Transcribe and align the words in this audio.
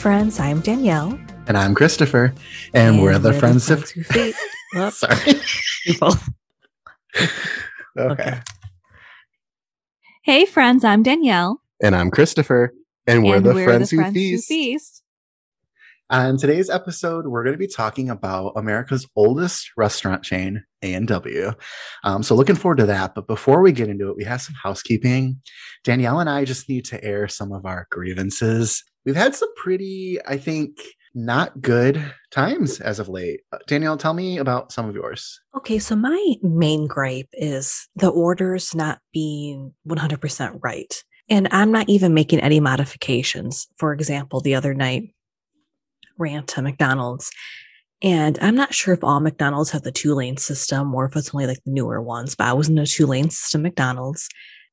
Friends, 0.00 0.40
I'm 0.40 0.60
Danielle. 0.60 1.20
And 1.46 1.58
I'm 1.58 1.74
Christopher. 1.74 2.32
And, 2.72 3.02
we're 3.02 3.18
the 3.18 3.34
friends, 3.34 3.68
of. 3.70 3.86
who 3.90 4.02
feet. 4.02 4.34
Whoops. 4.72 4.98
Sorry. 5.00 5.34
Both- 5.98 6.28
Okay. 7.98 8.12
Okay. 8.22 8.40
Hey, 10.22 10.46
friends, 10.46 10.84
I'm 10.84 11.02
Danielle. 11.02 11.60
And 11.82 11.94
I'm 11.94 12.10
Christopher. 12.10 12.72
And 13.06 13.24
we're 13.24 13.36
and 13.36 13.44
the 13.44 13.52
we're 13.52 13.64
friends, 13.64 13.90
the 13.90 13.96
who, 13.96 14.02
friends 14.02 14.14
feast. 14.14 14.48
who 14.48 14.54
feast. 14.54 15.02
On 16.08 16.36
today's 16.38 16.70
episode, 16.70 17.26
we're 17.26 17.42
going 17.44 17.54
to 17.54 17.58
be 17.58 17.66
talking 17.66 18.08
about 18.08 18.52
America's 18.56 19.06
oldest 19.16 19.70
restaurant 19.76 20.22
chain, 20.22 20.64
A&W. 20.82 21.52
Um, 22.04 22.22
so 22.22 22.34
looking 22.34 22.56
forward 22.56 22.78
to 22.78 22.86
that. 22.86 23.14
But 23.14 23.26
before 23.26 23.60
we 23.60 23.72
get 23.72 23.88
into 23.88 24.08
it, 24.08 24.16
we 24.16 24.24
have 24.24 24.40
some 24.40 24.54
housekeeping. 24.62 25.42
Danielle 25.84 26.20
and 26.20 26.30
I 26.30 26.44
just 26.44 26.68
need 26.68 26.84
to 26.86 27.04
air 27.04 27.28
some 27.28 27.52
of 27.52 27.66
our 27.66 27.86
grievances. 27.90 28.82
We've 29.04 29.16
had 29.16 29.34
some 29.34 29.52
pretty, 29.56 30.18
I 30.26 30.36
think, 30.36 30.80
not 31.14 31.60
good 31.60 32.12
times 32.30 32.80
as 32.80 32.98
of 32.98 33.08
late. 33.08 33.40
Uh, 33.52 33.58
Danielle, 33.66 33.96
tell 33.96 34.14
me 34.14 34.38
about 34.38 34.72
some 34.72 34.88
of 34.88 34.94
yours. 34.94 35.40
Okay, 35.56 35.78
so 35.78 35.96
my 35.96 36.34
main 36.42 36.86
gripe 36.86 37.28
is 37.32 37.88
the 37.96 38.08
orders 38.08 38.74
not 38.74 39.00
being 39.12 39.74
100% 39.88 40.58
right. 40.62 41.02
And 41.28 41.48
I'm 41.50 41.72
not 41.72 41.88
even 41.88 42.14
making 42.14 42.40
any 42.40 42.60
modifications. 42.60 43.68
For 43.76 43.92
example, 43.92 44.40
the 44.40 44.54
other 44.54 44.74
night, 44.74 45.14
ran 46.20 46.44
to 46.44 46.62
McDonald's. 46.62 47.32
And 48.02 48.38
I'm 48.40 48.54
not 48.54 48.74
sure 48.74 48.94
if 48.94 49.02
all 49.02 49.20
McDonald's 49.20 49.70
have 49.70 49.82
the 49.82 49.92
two 49.92 50.14
lane 50.14 50.36
system 50.36 50.94
or 50.94 51.06
if 51.06 51.16
it's 51.16 51.34
only 51.34 51.46
like 51.46 51.62
the 51.64 51.72
newer 51.72 52.00
ones, 52.00 52.34
but 52.34 52.46
I 52.46 52.52
was 52.52 52.68
in 52.68 52.78
a 52.78 52.86
two 52.86 53.06
lane 53.06 53.30
system 53.30 53.62
McDonald's. 53.62 54.28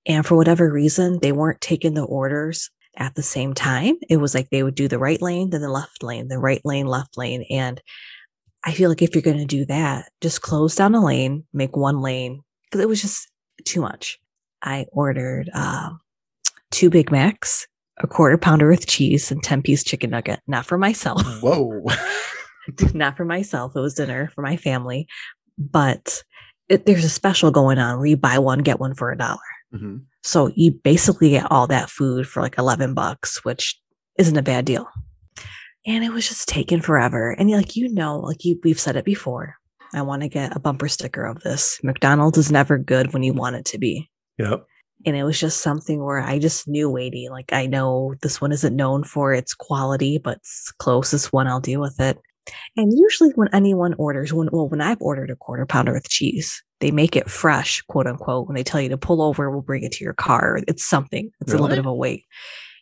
And 0.06 0.26
for 0.26 0.36
whatever 0.36 0.72
reason, 0.72 1.20
they 1.22 1.32
weren't 1.32 1.60
taking 1.60 1.94
the 1.94 2.04
orders 2.04 2.70
at 2.98 3.16
the 3.16 3.24
same 3.24 3.54
time. 3.54 3.96
It 4.10 4.18
was 4.18 4.34
like 4.34 4.50
they 4.50 4.64
would 4.64 4.76
do 4.76 4.88
the 4.88 5.00
right 5.00 5.22
lane, 5.22 5.52
then 5.52 5.62
the 5.62 5.70
left 5.70 6.04
lane, 6.04 6.28
the 6.28 6.40
right 6.40 6.62
lane, 6.66 6.88
left 6.88 7.18
lane. 7.18 7.46
And 7.50 7.82
I 8.64 8.74
feel 8.74 8.90
like 8.90 9.02
if 9.02 9.14
you're 9.16 9.22
going 9.22 9.38
to 9.38 9.46
do 9.46 9.66
that, 9.66 10.12
just 10.22 10.42
close 10.42 10.76
down 10.76 10.96
a 10.96 11.04
lane, 11.04 11.46
make 11.54 11.78
one 11.78 12.02
lane, 12.02 12.42
because 12.66 12.82
it 12.82 12.88
was 12.90 13.02
just 13.02 13.30
too 13.66 13.82
much. 13.82 14.20
I 14.62 14.88
ordered 14.92 15.50
uh, 15.54 15.92
two 16.72 16.90
Big 16.90 17.12
Macs, 17.12 17.68
a 18.00 18.08
quarter 18.08 18.38
pounder 18.38 18.70
with 18.70 18.88
cheese, 18.88 19.32
and 19.32 19.44
10 19.44 19.62
piece 19.62 19.84
chicken 19.84 20.10
nugget, 20.10 20.42
not 20.48 20.66
for 20.66 20.78
myself. 20.78 21.24
Whoa. 21.42 21.86
not 22.94 23.16
for 23.16 23.26
myself. 23.26 23.74
It 23.76 23.80
was 23.80 23.94
dinner 23.94 24.32
for 24.34 24.42
my 24.42 24.58
family. 24.58 25.08
But 25.58 26.24
it, 26.68 26.86
there's 26.86 27.06
a 27.06 27.10
special 27.10 27.52
going 27.52 27.80
on 27.80 27.98
where 27.98 28.08
you 28.08 28.18
buy 28.18 28.40
one, 28.40 28.60
get 28.60 28.80
one 28.80 28.94
for 28.94 29.12
a 29.12 29.18
dollar. 29.18 29.40
Mhm. 29.74 30.04
So 30.28 30.52
you 30.56 30.74
basically 30.74 31.30
get 31.30 31.50
all 31.50 31.68
that 31.68 31.90
food 31.90 32.28
for 32.28 32.42
like 32.42 32.58
11 32.58 32.94
bucks, 32.94 33.46
which 33.46 33.80
isn't 34.20 34.36
a 34.36 34.42
bad 34.42 34.66
deal. 34.66 34.90
And 35.86 36.04
it 36.04 36.12
was 36.12 36.28
just 36.28 36.50
taking 36.50 36.82
forever. 36.82 37.32
And 37.32 37.50
like, 37.50 37.78
you 37.78 37.88
know, 37.88 38.20
like 38.20 38.44
you, 38.44 38.60
we've 38.62 38.80
said 38.80 38.98
it 38.98 39.06
before. 39.06 39.56
I 39.94 40.02
want 40.02 40.24
to 40.24 40.28
get 40.28 40.54
a 40.54 40.60
bumper 40.60 40.90
sticker 40.90 41.24
of 41.24 41.40
this. 41.44 41.80
McDonald's 41.82 42.38
is 42.38 42.52
never 42.52 42.78
good 42.78 43.14
when 43.14 43.24
you 43.24 43.32
want 43.32 43.56
it 43.56 43.64
to 43.68 43.78
be. 43.78 44.10
Yep. 44.38 44.66
And 45.06 45.16
it 45.16 45.24
was 45.24 45.40
just 45.40 45.62
something 45.62 46.04
where 46.04 46.20
I 46.20 46.40
just 46.40 46.68
knew 46.68 46.90
waiting. 46.90 47.30
Like 47.32 47.54
I 47.54 47.66
know 47.66 48.14
this 48.22 48.42
one 48.42 48.52
isn't 48.52 48.76
known 48.76 49.06
for 49.06 49.34
its 49.34 49.54
quality, 49.54 50.18
but 50.22 50.40
it's 50.40 50.74
closest 50.78 51.32
one 51.32 51.48
I'll 51.48 51.62
deal 51.62 51.80
with 51.80 52.02
it. 52.02 52.18
And 52.76 52.92
usually 52.94 53.30
when 53.36 53.48
anyone 53.54 53.96
orders, 53.98 54.34
when 54.34 54.50
well, 54.52 54.68
when 54.68 54.82
I've 54.82 55.02
ordered 55.02 55.30
a 55.30 55.38
quarter 55.38 55.66
pounder 55.66 55.94
with 55.94 56.10
cheese, 56.10 56.62
they 56.80 56.92
make 56.92 57.16
it 57.16 57.30
fresh, 57.30 57.82
quote 57.84 58.08
unquote. 58.08 58.48
When 58.48 58.56
they 58.56 58.64
tell 58.64 58.82
you 58.82 58.90
to 58.90 58.98
pull 58.98 59.22
over, 59.22 59.50
we'll 59.50 59.62
bring 59.62 59.84
it 59.84 59.92
to 59.94 60.04
your 60.04 60.14
car. 60.14 60.60
It's 60.68 60.86
something. 60.86 61.32
It's 61.42 61.52
a 61.52 61.56
little 61.56 61.70
bit 61.70 61.80
of 61.80 61.86
a 61.86 61.94
wait. 61.94 62.26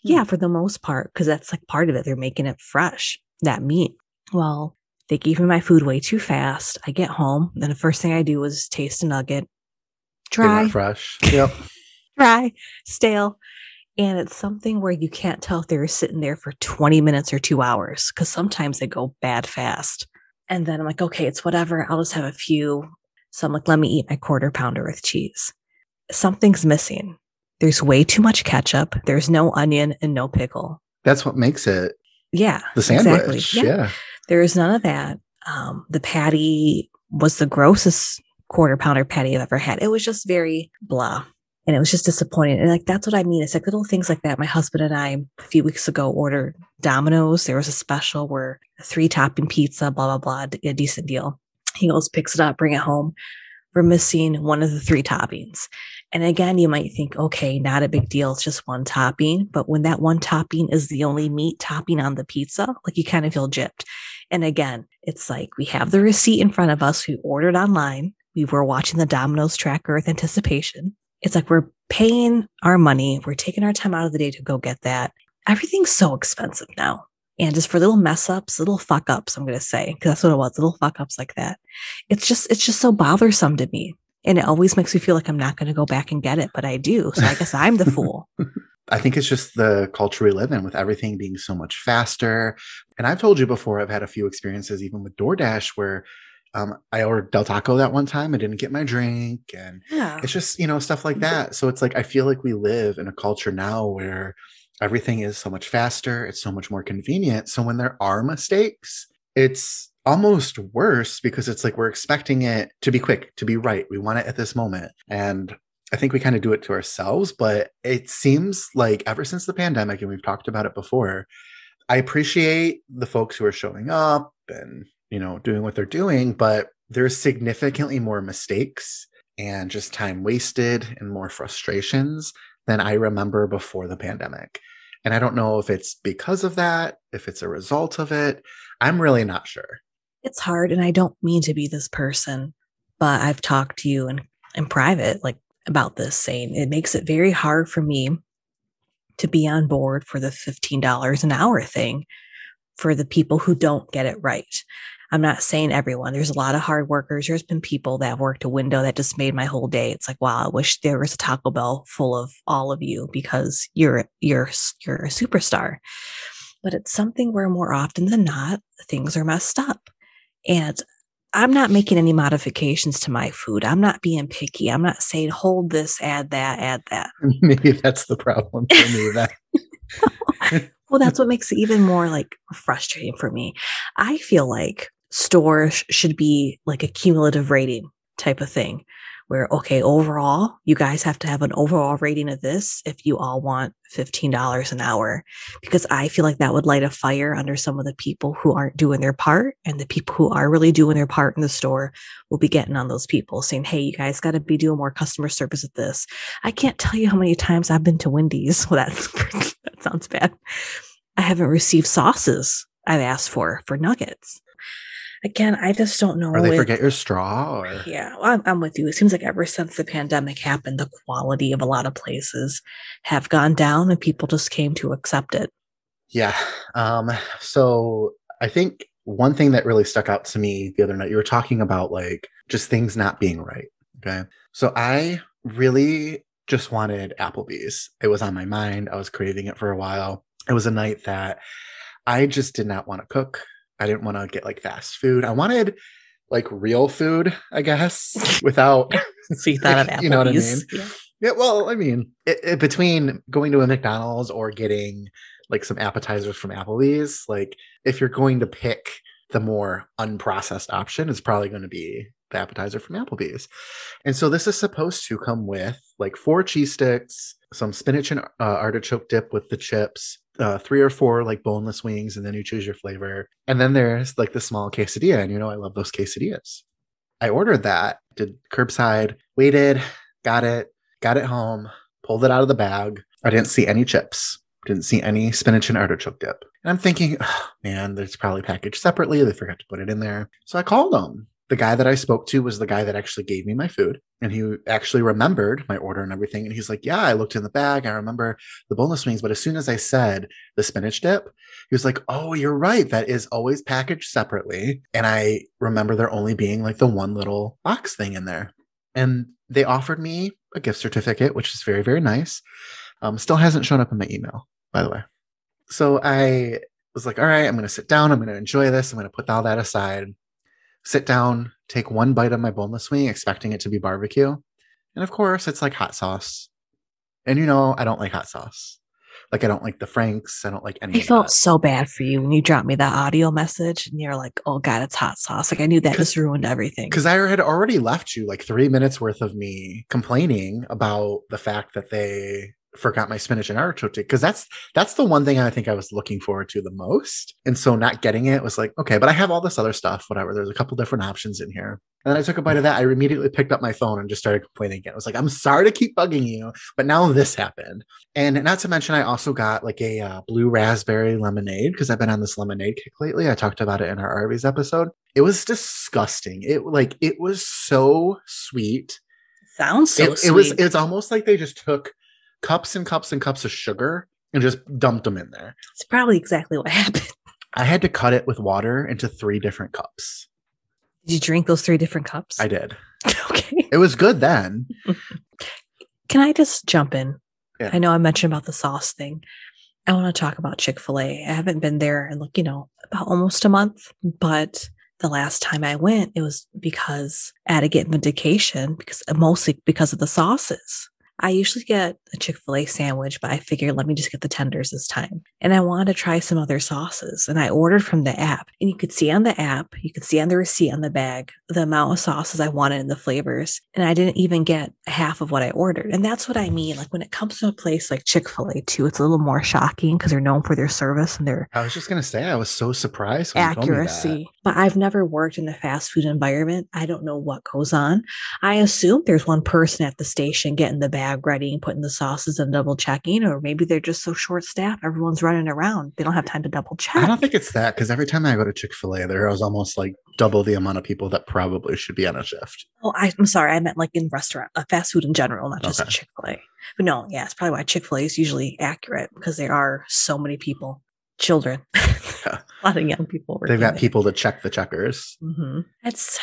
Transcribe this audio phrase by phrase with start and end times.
[0.03, 0.11] Hmm.
[0.11, 2.05] Yeah, for the most part, because that's like part of it.
[2.05, 3.93] They're making it fresh, that meat.
[4.33, 4.75] Well,
[5.09, 6.77] they gave me my food way too fast.
[6.85, 9.47] I get home, and the first thing I do is taste a nugget.
[10.31, 11.17] Dry, fresh.
[11.31, 11.51] Yep.
[12.17, 12.51] dry,
[12.85, 13.37] stale.
[13.97, 17.31] And it's something where you can't tell if they were sitting there for 20 minutes
[17.31, 20.07] or two hours because sometimes they go bad fast.
[20.49, 21.87] And then I'm like, okay, it's whatever.
[21.89, 22.89] I'll just have a few.
[23.35, 25.53] So I'm like, let me eat my quarter pounder with cheese.
[26.09, 27.17] Something's missing.
[27.59, 28.95] There's way too much ketchup.
[29.05, 30.81] There's no onion and no pickle.
[31.03, 31.95] That's what makes it
[32.31, 32.61] Yeah.
[32.75, 33.53] the sandwich.
[33.53, 33.63] Yeah.
[33.63, 33.89] Yeah.
[34.29, 35.19] There is none of that.
[35.47, 39.83] Um, the patty was the grossest quarter pounder patty I've ever had.
[39.83, 41.25] It was just very blah.
[41.67, 42.59] And it was just disappointing.
[42.61, 43.43] And like that's what I mean.
[43.43, 44.39] It's like little things like that.
[44.39, 47.43] My husband and I a few weeks ago ordered Domino's.
[47.45, 51.41] There was a special where three topping pizza, blah, blah, blah, a decent deal.
[51.75, 53.13] He goes, picks it up, bring it home.
[53.73, 55.67] We're missing one of the three toppings.
[56.13, 58.31] And again, you might think, okay, not a big deal.
[58.31, 59.49] It's just one topping.
[59.51, 63.03] But when that one topping is the only meat topping on the pizza, like you
[63.03, 63.83] kind of feel gypped.
[64.31, 67.05] And again, it's like we have the receipt in front of us.
[67.07, 68.13] We ordered online.
[68.33, 70.95] We were watching the Domino's tracker with anticipation.
[71.21, 73.19] It's like we're paying our money.
[73.25, 75.11] We're taking our time out of the day to go get that.
[75.47, 77.05] Everything's so expensive now.
[77.37, 80.23] And just for little mess ups, little fuck ups, I'm going to say, because that's
[80.23, 81.59] what it was, little fuck ups like that.
[82.09, 83.93] It's just, it's just so bothersome to me.
[84.23, 86.39] And it always makes me feel like I'm not going to go back and get
[86.39, 87.11] it, but I do.
[87.13, 88.27] So I guess I'm the fool.
[88.89, 92.55] I think it's just the culture we live in with everything being so much faster.
[92.97, 96.05] And I've told you before, I've had a few experiences even with DoorDash where
[96.53, 98.33] um, I ordered Del Taco that one time.
[98.33, 99.41] I didn't get my drink.
[99.55, 100.19] And Yeah.
[100.23, 101.53] it's just, you know, stuff like that.
[101.53, 104.35] So it's like, I feel like we live in a culture now where
[104.81, 106.25] everything is so much faster.
[106.25, 107.49] It's so much more convenient.
[107.49, 112.91] So when there are mistakes, it's almost worse because it's like we're expecting it to
[112.91, 113.85] be quick, to be right.
[113.89, 114.91] We want it at this moment.
[115.09, 115.55] And
[115.93, 119.45] I think we kind of do it to ourselves, but it seems like ever since
[119.45, 121.27] the pandemic, and we've talked about it before,
[121.87, 126.33] I appreciate the folks who are showing up and, you know, doing what they're doing,
[126.33, 129.07] but there's significantly more mistakes
[129.37, 132.33] and just time wasted and more frustrations
[132.67, 134.59] than I remember before the pandemic.
[135.05, 138.43] And I don't know if it's because of that, if it's a result of it.
[138.81, 139.79] I'm really not sure.
[140.23, 142.53] it's hard and I don't mean to be this person,
[142.99, 144.21] but I've talked to you in,
[144.55, 145.37] in private like
[145.67, 148.17] about this saying it makes it very hard for me
[149.17, 152.05] to be on board for the $15 an hour thing
[152.77, 154.63] for the people who don't get it right.
[155.11, 156.13] I'm not saying everyone.
[156.13, 157.27] There's a lot of hard workers.
[157.27, 159.91] There's been people that have worked a window that just made my whole day.
[159.91, 163.07] It's like, wow, I wish there was a Taco Bell full of all of you
[163.11, 164.49] because you're you're
[164.85, 165.77] you're a superstar.
[166.63, 169.89] But it's something where more often than not, things are messed up.
[170.47, 170.81] And
[171.33, 173.65] I'm not making any modifications to my food.
[173.65, 174.69] I'm not being picky.
[174.69, 177.11] I'm not saying hold this, add that, add that.
[177.41, 179.11] Maybe that's the problem for me.
[179.11, 179.31] That
[180.51, 183.53] Well, Well, that's what makes it even more like frustrating for me.
[183.97, 188.83] I feel like stores should be like a cumulative rating type of thing
[189.27, 193.17] where, okay, overall, you guys have to have an overall rating of this if you
[193.17, 195.23] all want $15 an hour,
[195.61, 198.53] because I feel like that would light a fire under some of the people who
[198.53, 199.55] aren't doing their part.
[199.63, 201.93] And the people who are really doing their part in the store
[202.29, 204.91] will be getting on those people saying, Hey, you guys got to be doing more
[204.91, 206.05] customer service at this.
[206.43, 208.69] I can't tell you how many times I've been to Wendy's.
[208.69, 209.07] Well, that's,
[209.63, 210.33] that sounds bad.
[211.15, 214.41] I haven't received sauces I've asked for for nuggets
[215.25, 216.29] again, I just don't know.
[216.29, 217.61] Or they forget your straw.
[217.61, 217.81] Or...
[217.85, 218.87] Yeah, well, I'm, I'm, with you.
[218.87, 222.61] It seems like ever since the pandemic happened, the quality of a lot of places
[223.03, 225.49] have gone down, and people just came to accept it.
[226.09, 226.35] Yeah.
[226.75, 227.11] Um.
[227.39, 231.15] So I think one thing that really stuck out to me the other night, you
[231.15, 233.67] were talking about like just things not being right.
[233.97, 234.23] Okay.
[234.51, 237.89] So I really just wanted Applebee's.
[238.01, 238.89] It was on my mind.
[238.91, 240.23] I was craving it for a while.
[240.47, 241.39] It was a night that
[242.05, 243.41] I just did not want to cook.
[243.79, 245.25] I didn't want to get like fast food.
[245.25, 245.75] I wanted
[246.29, 248.93] like real food, I guess, without.
[249.31, 250.01] so you thought of Applebee's.
[250.03, 250.61] You know what I mean?
[250.71, 250.87] Yeah.
[251.21, 255.07] yeah well, I mean, it, it, between going to a McDonald's or getting
[255.49, 258.89] like some appetizers from Applebee's, like if you're going to pick
[259.31, 263.47] the more unprocessed option, it's probably going to be the appetizer from Applebee's.
[264.03, 268.21] And so this is supposed to come with like four cheese sticks, some spinach and
[268.21, 272.33] uh, artichoke dip with the chips, uh, three or four like boneless wings, and then
[272.33, 273.29] you choose your flavor.
[273.47, 276.61] And then there's like the small quesadilla, and you know I love those quesadillas.
[277.21, 279.81] I ordered that, did curbside, waited,
[280.23, 280.67] got it,
[281.01, 281.69] got it home,
[282.03, 283.01] pulled it out of the bag.
[283.23, 286.43] I didn't see any chips, didn't see any spinach and artichoke dip.
[286.63, 289.23] And I'm thinking, oh, man, it's probably packaged separately.
[289.23, 290.29] They forgot to put it in there.
[290.45, 293.23] So I called them the guy that I spoke to was the guy that actually
[293.23, 294.01] gave me my food.
[294.21, 296.45] And he actually remembered my order and everything.
[296.45, 297.85] And he's like, Yeah, I looked in the bag.
[297.85, 298.37] I remember
[298.69, 299.21] the boneless wings.
[299.21, 301.25] But as soon as I said the spinach dip,
[301.69, 302.89] he was like, Oh, you're right.
[302.89, 304.81] That is always packaged separately.
[304.93, 308.51] And I remember there only being like the one little box thing in there.
[308.95, 312.41] And they offered me a gift certificate, which is very, very nice.
[313.01, 315.03] Um, still hasn't shown up in my email, by the way.
[315.67, 316.61] So I
[316.93, 318.11] was like, All right, I'm going to sit down.
[318.11, 318.91] I'm going to enjoy this.
[318.91, 320.15] I'm going to put all that aside
[320.85, 324.35] sit down, take one bite of my boneless wing, expecting it to be barbecue.
[324.95, 326.49] And of course, it's like hot sauce.
[327.25, 328.79] And you know, I don't like hot sauce.
[329.31, 330.45] Like I don't like the Franks.
[330.45, 330.99] I don't like any.
[330.99, 331.31] I felt that.
[331.31, 334.59] so bad for you when you dropped me that audio message, and you're like, "Oh
[334.59, 336.89] God, it's hot sauce!" Like I knew that just ruined everything.
[336.89, 341.37] Because I had already left you like three minutes worth of me complaining about the
[341.37, 345.49] fact that they forgot my spinach and artichoke because that's that's the one thing I
[345.49, 347.35] think I was looking forward to the most.
[347.45, 350.05] And so not getting it was like, okay, but I have all this other stuff,
[350.07, 350.33] whatever.
[350.33, 351.81] There's a couple different options in here.
[352.05, 352.75] And then I took a bite of that.
[352.75, 354.93] I immediately picked up my phone and just started complaining again.
[354.93, 357.83] I was like, I'm sorry to keep bugging you, but now this happened.
[358.13, 361.97] And not to mention, I also got like a uh, blue raspberry lemonade because I've
[361.97, 363.29] been on this lemonade kick lately.
[363.29, 364.89] I talked about it in our Arby's episode.
[365.15, 366.43] It was disgusting.
[366.43, 368.99] It like it was so sweet.
[369.57, 371.93] Sounds so it, it was it's almost like they just took
[372.45, 375.55] cups and cups and cups of sugar and just dumped them in there.
[375.73, 377.09] It's probably exactly what happened.
[377.55, 380.27] I had to cut it with water into three different cups.
[381.07, 382.39] Did you drink those three different cups?
[382.39, 382.77] I did.
[383.31, 383.67] okay.
[383.71, 384.67] It was good then.
[386.09, 387.15] Can I just jump in?
[387.59, 387.71] Yeah.
[387.73, 389.23] I know I mentioned about the sauce thing.
[389.87, 391.23] I want to talk about Chick fil A.
[391.27, 395.41] I haven't been there in, like, you know, about almost a month, but the last
[395.41, 399.99] time I went, it was because I had to get medication because mostly because of
[399.99, 400.89] the sauces.
[401.19, 404.21] I usually get a Chick fil A sandwich, but I figured let me just get
[404.21, 405.23] the tenders this time.
[405.41, 407.27] And I wanted to try some other sauces.
[407.27, 408.49] And I ordered from the app.
[408.59, 410.89] And you could see on the app, you could see on the receipt on the
[410.89, 413.61] bag, the amount of sauces I wanted and the flavors.
[413.73, 415.91] And I didn't even get half of what I ordered.
[415.93, 416.75] And that's what I mean.
[416.77, 419.17] Like when it comes to a place like Chick fil A, too, it's a little
[419.19, 421.47] more shocking because they're known for their service and their.
[421.53, 423.35] I was just going to say, I was so surprised.
[423.35, 424.27] accuracy.
[424.45, 426.69] But I've never worked in a fast food environment.
[426.71, 428.03] I don't know what goes on.
[428.43, 431.89] I assume there's one person at the station getting the bag ready and putting the
[431.89, 435.93] sauces and double checking, or maybe they're just so short staffed, everyone's running around.
[435.97, 436.97] They don't have time to double check.
[436.97, 439.27] I don't think it's that because every time I go to Chick fil A, there
[439.27, 442.67] was almost like double the amount of people that probably should be on a shift.
[442.83, 443.51] Oh, I, am sorry.
[443.51, 445.89] I meant like in restaurant, uh, fast food in general, not just okay.
[445.89, 446.41] Chick fil A.
[446.77, 449.85] But no, yeah, it's probably why Chick fil A is usually accurate because there are
[449.87, 450.83] so many people,
[451.17, 451.61] children,
[452.27, 452.41] yeah.
[452.69, 453.41] Lot of young people.
[453.47, 455.17] They've got people to check the checkers.
[455.21, 455.61] Mm-hmm.
[455.83, 456.19] It's,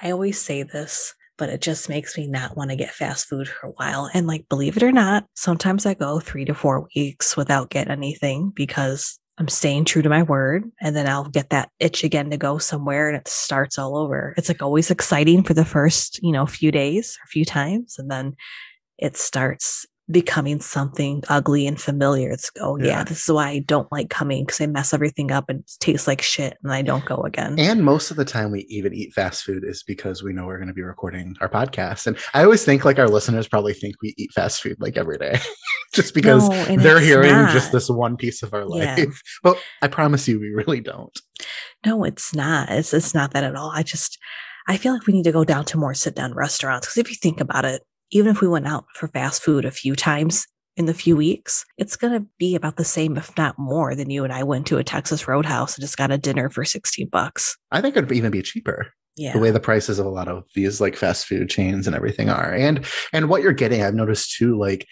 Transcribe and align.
I 0.00 0.10
always 0.10 0.40
say 0.40 0.62
this 0.62 1.14
but 1.38 1.48
it 1.48 1.60
just 1.60 1.88
makes 1.88 2.16
me 2.16 2.28
not 2.28 2.56
want 2.56 2.70
to 2.70 2.76
get 2.76 2.94
fast 2.94 3.26
food 3.26 3.48
for 3.48 3.66
a 3.66 3.72
while. 3.72 4.08
And 4.14 4.28
like, 4.28 4.48
believe 4.48 4.76
it 4.76 4.82
or 4.84 4.92
not, 4.92 5.24
sometimes 5.34 5.86
I 5.86 5.94
go 5.94 6.20
three 6.20 6.44
to 6.44 6.54
four 6.54 6.86
weeks 6.94 7.36
without 7.36 7.68
getting 7.68 7.90
anything 7.90 8.52
because 8.54 9.18
I'm 9.38 9.48
staying 9.48 9.86
true 9.86 10.02
to 10.02 10.08
my 10.08 10.22
word. 10.22 10.70
And 10.80 10.94
then 10.94 11.08
I'll 11.08 11.28
get 11.28 11.50
that 11.50 11.70
itch 11.80 12.04
again 12.04 12.30
to 12.30 12.36
go 12.36 12.58
somewhere 12.58 13.08
and 13.08 13.16
it 13.16 13.26
starts 13.26 13.78
all 13.78 13.96
over. 13.96 14.34
It's 14.36 14.48
like 14.48 14.62
always 14.62 14.90
exciting 14.90 15.42
for 15.42 15.54
the 15.54 15.64
first, 15.64 16.22
you 16.22 16.32
know, 16.32 16.46
few 16.46 16.70
days 16.70 17.18
or 17.20 17.26
few 17.26 17.44
times. 17.44 17.96
And 17.98 18.10
then 18.10 18.34
it 18.98 19.16
starts 19.16 19.86
becoming 20.12 20.60
something 20.60 21.22
ugly 21.28 21.66
and 21.66 21.80
familiar. 21.80 22.30
It's 22.30 22.50
oh 22.60 22.76
yeah, 22.76 22.86
Yeah. 22.86 23.04
this 23.04 23.22
is 23.24 23.30
why 23.32 23.48
I 23.48 23.58
don't 23.60 23.90
like 23.90 24.10
coming 24.10 24.44
because 24.44 24.60
I 24.60 24.66
mess 24.66 24.92
everything 24.94 25.32
up 25.32 25.46
and 25.48 25.60
it 25.60 25.70
tastes 25.80 26.06
like 26.06 26.22
shit 26.22 26.56
and 26.62 26.72
I 26.72 26.82
don't 26.82 27.04
go 27.04 27.16
again. 27.22 27.58
And 27.58 27.84
most 27.84 28.10
of 28.10 28.16
the 28.16 28.24
time 28.24 28.50
we 28.52 28.60
even 28.68 28.94
eat 28.94 29.12
fast 29.14 29.44
food 29.44 29.64
is 29.66 29.82
because 29.82 30.22
we 30.22 30.32
know 30.32 30.46
we're 30.46 30.58
going 30.58 30.68
to 30.68 30.74
be 30.74 30.82
recording 30.82 31.34
our 31.40 31.48
podcast. 31.48 32.06
And 32.06 32.16
I 32.34 32.44
always 32.44 32.64
think 32.64 32.84
like 32.84 32.98
our 32.98 33.08
listeners 33.08 33.48
probably 33.48 33.74
think 33.74 33.96
we 34.02 34.14
eat 34.18 34.30
fast 34.32 34.62
food 34.62 34.76
like 34.80 34.96
every 34.96 35.18
day 35.18 35.38
just 35.94 36.14
because 36.14 36.48
No, 36.48 36.76
they're 36.76 37.00
hearing 37.00 37.30
not. 37.32 37.52
just 37.52 37.72
this 37.72 37.88
one 37.88 38.16
piece 38.16 38.42
of 38.42 38.52
our 38.54 38.60
Yeah. 38.76 38.94
life. 38.96 39.22
But 39.42 39.58
I 39.80 39.88
promise 39.88 40.28
you, 40.28 40.38
we 40.38 40.50
really 40.50 40.80
don't. 40.80 41.18
No, 41.84 42.04
it's 42.04 42.34
not. 42.34 42.68
It's 42.70 42.94
it's 42.94 43.14
not 43.14 43.32
that 43.32 43.42
at 43.44 43.56
all. 43.56 43.70
I 43.70 43.82
just 43.82 44.18
I 44.68 44.76
feel 44.76 44.92
like 44.92 45.06
we 45.08 45.12
need 45.12 45.24
to 45.24 45.32
go 45.32 45.42
down 45.44 45.64
to 45.66 45.78
more 45.78 45.94
sit 45.94 46.14
down 46.14 46.34
restaurants 46.34 46.86
because 46.86 46.98
if 46.98 47.10
you 47.10 47.16
think 47.16 47.40
about 47.40 47.64
it, 47.64 47.82
even 48.12 48.30
if 48.30 48.40
we 48.40 48.48
went 48.48 48.66
out 48.66 48.84
for 48.94 49.08
fast 49.08 49.42
food 49.42 49.64
a 49.64 49.70
few 49.70 49.96
times 49.96 50.46
in 50.76 50.86
the 50.86 50.94
few 50.94 51.16
weeks, 51.16 51.64
it's 51.76 51.96
gonna 51.96 52.24
be 52.38 52.54
about 52.54 52.76
the 52.76 52.84
same, 52.84 53.16
if 53.16 53.36
not 53.36 53.58
more, 53.58 53.94
than 53.94 54.10
you 54.10 54.24
and 54.24 54.32
I 54.32 54.42
went 54.42 54.66
to 54.68 54.78
a 54.78 54.84
Texas 54.84 55.26
Roadhouse 55.26 55.76
and 55.76 55.82
just 55.82 55.98
got 55.98 56.10
a 56.10 56.18
dinner 56.18 56.48
for 56.48 56.64
sixteen 56.64 57.08
bucks. 57.08 57.56
I 57.72 57.80
think 57.80 57.96
it'd 57.96 58.12
even 58.12 58.30
be 58.30 58.42
cheaper. 58.42 58.86
Yeah. 59.14 59.34
the 59.34 59.40
way 59.40 59.50
the 59.50 59.60
prices 59.60 59.98
of 59.98 60.06
a 60.06 60.10
lot 60.10 60.28
of 60.28 60.44
these 60.54 60.80
like 60.80 60.96
fast 60.96 61.26
food 61.26 61.50
chains 61.50 61.86
and 61.86 61.94
everything 61.94 62.30
are 62.30 62.54
and 62.54 62.86
and 63.12 63.28
what 63.28 63.42
you're 63.42 63.52
getting 63.52 63.82
i've 63.82 63.92
noticed 63.92 64.34
too 64.38 64.58
like 64.58 64.86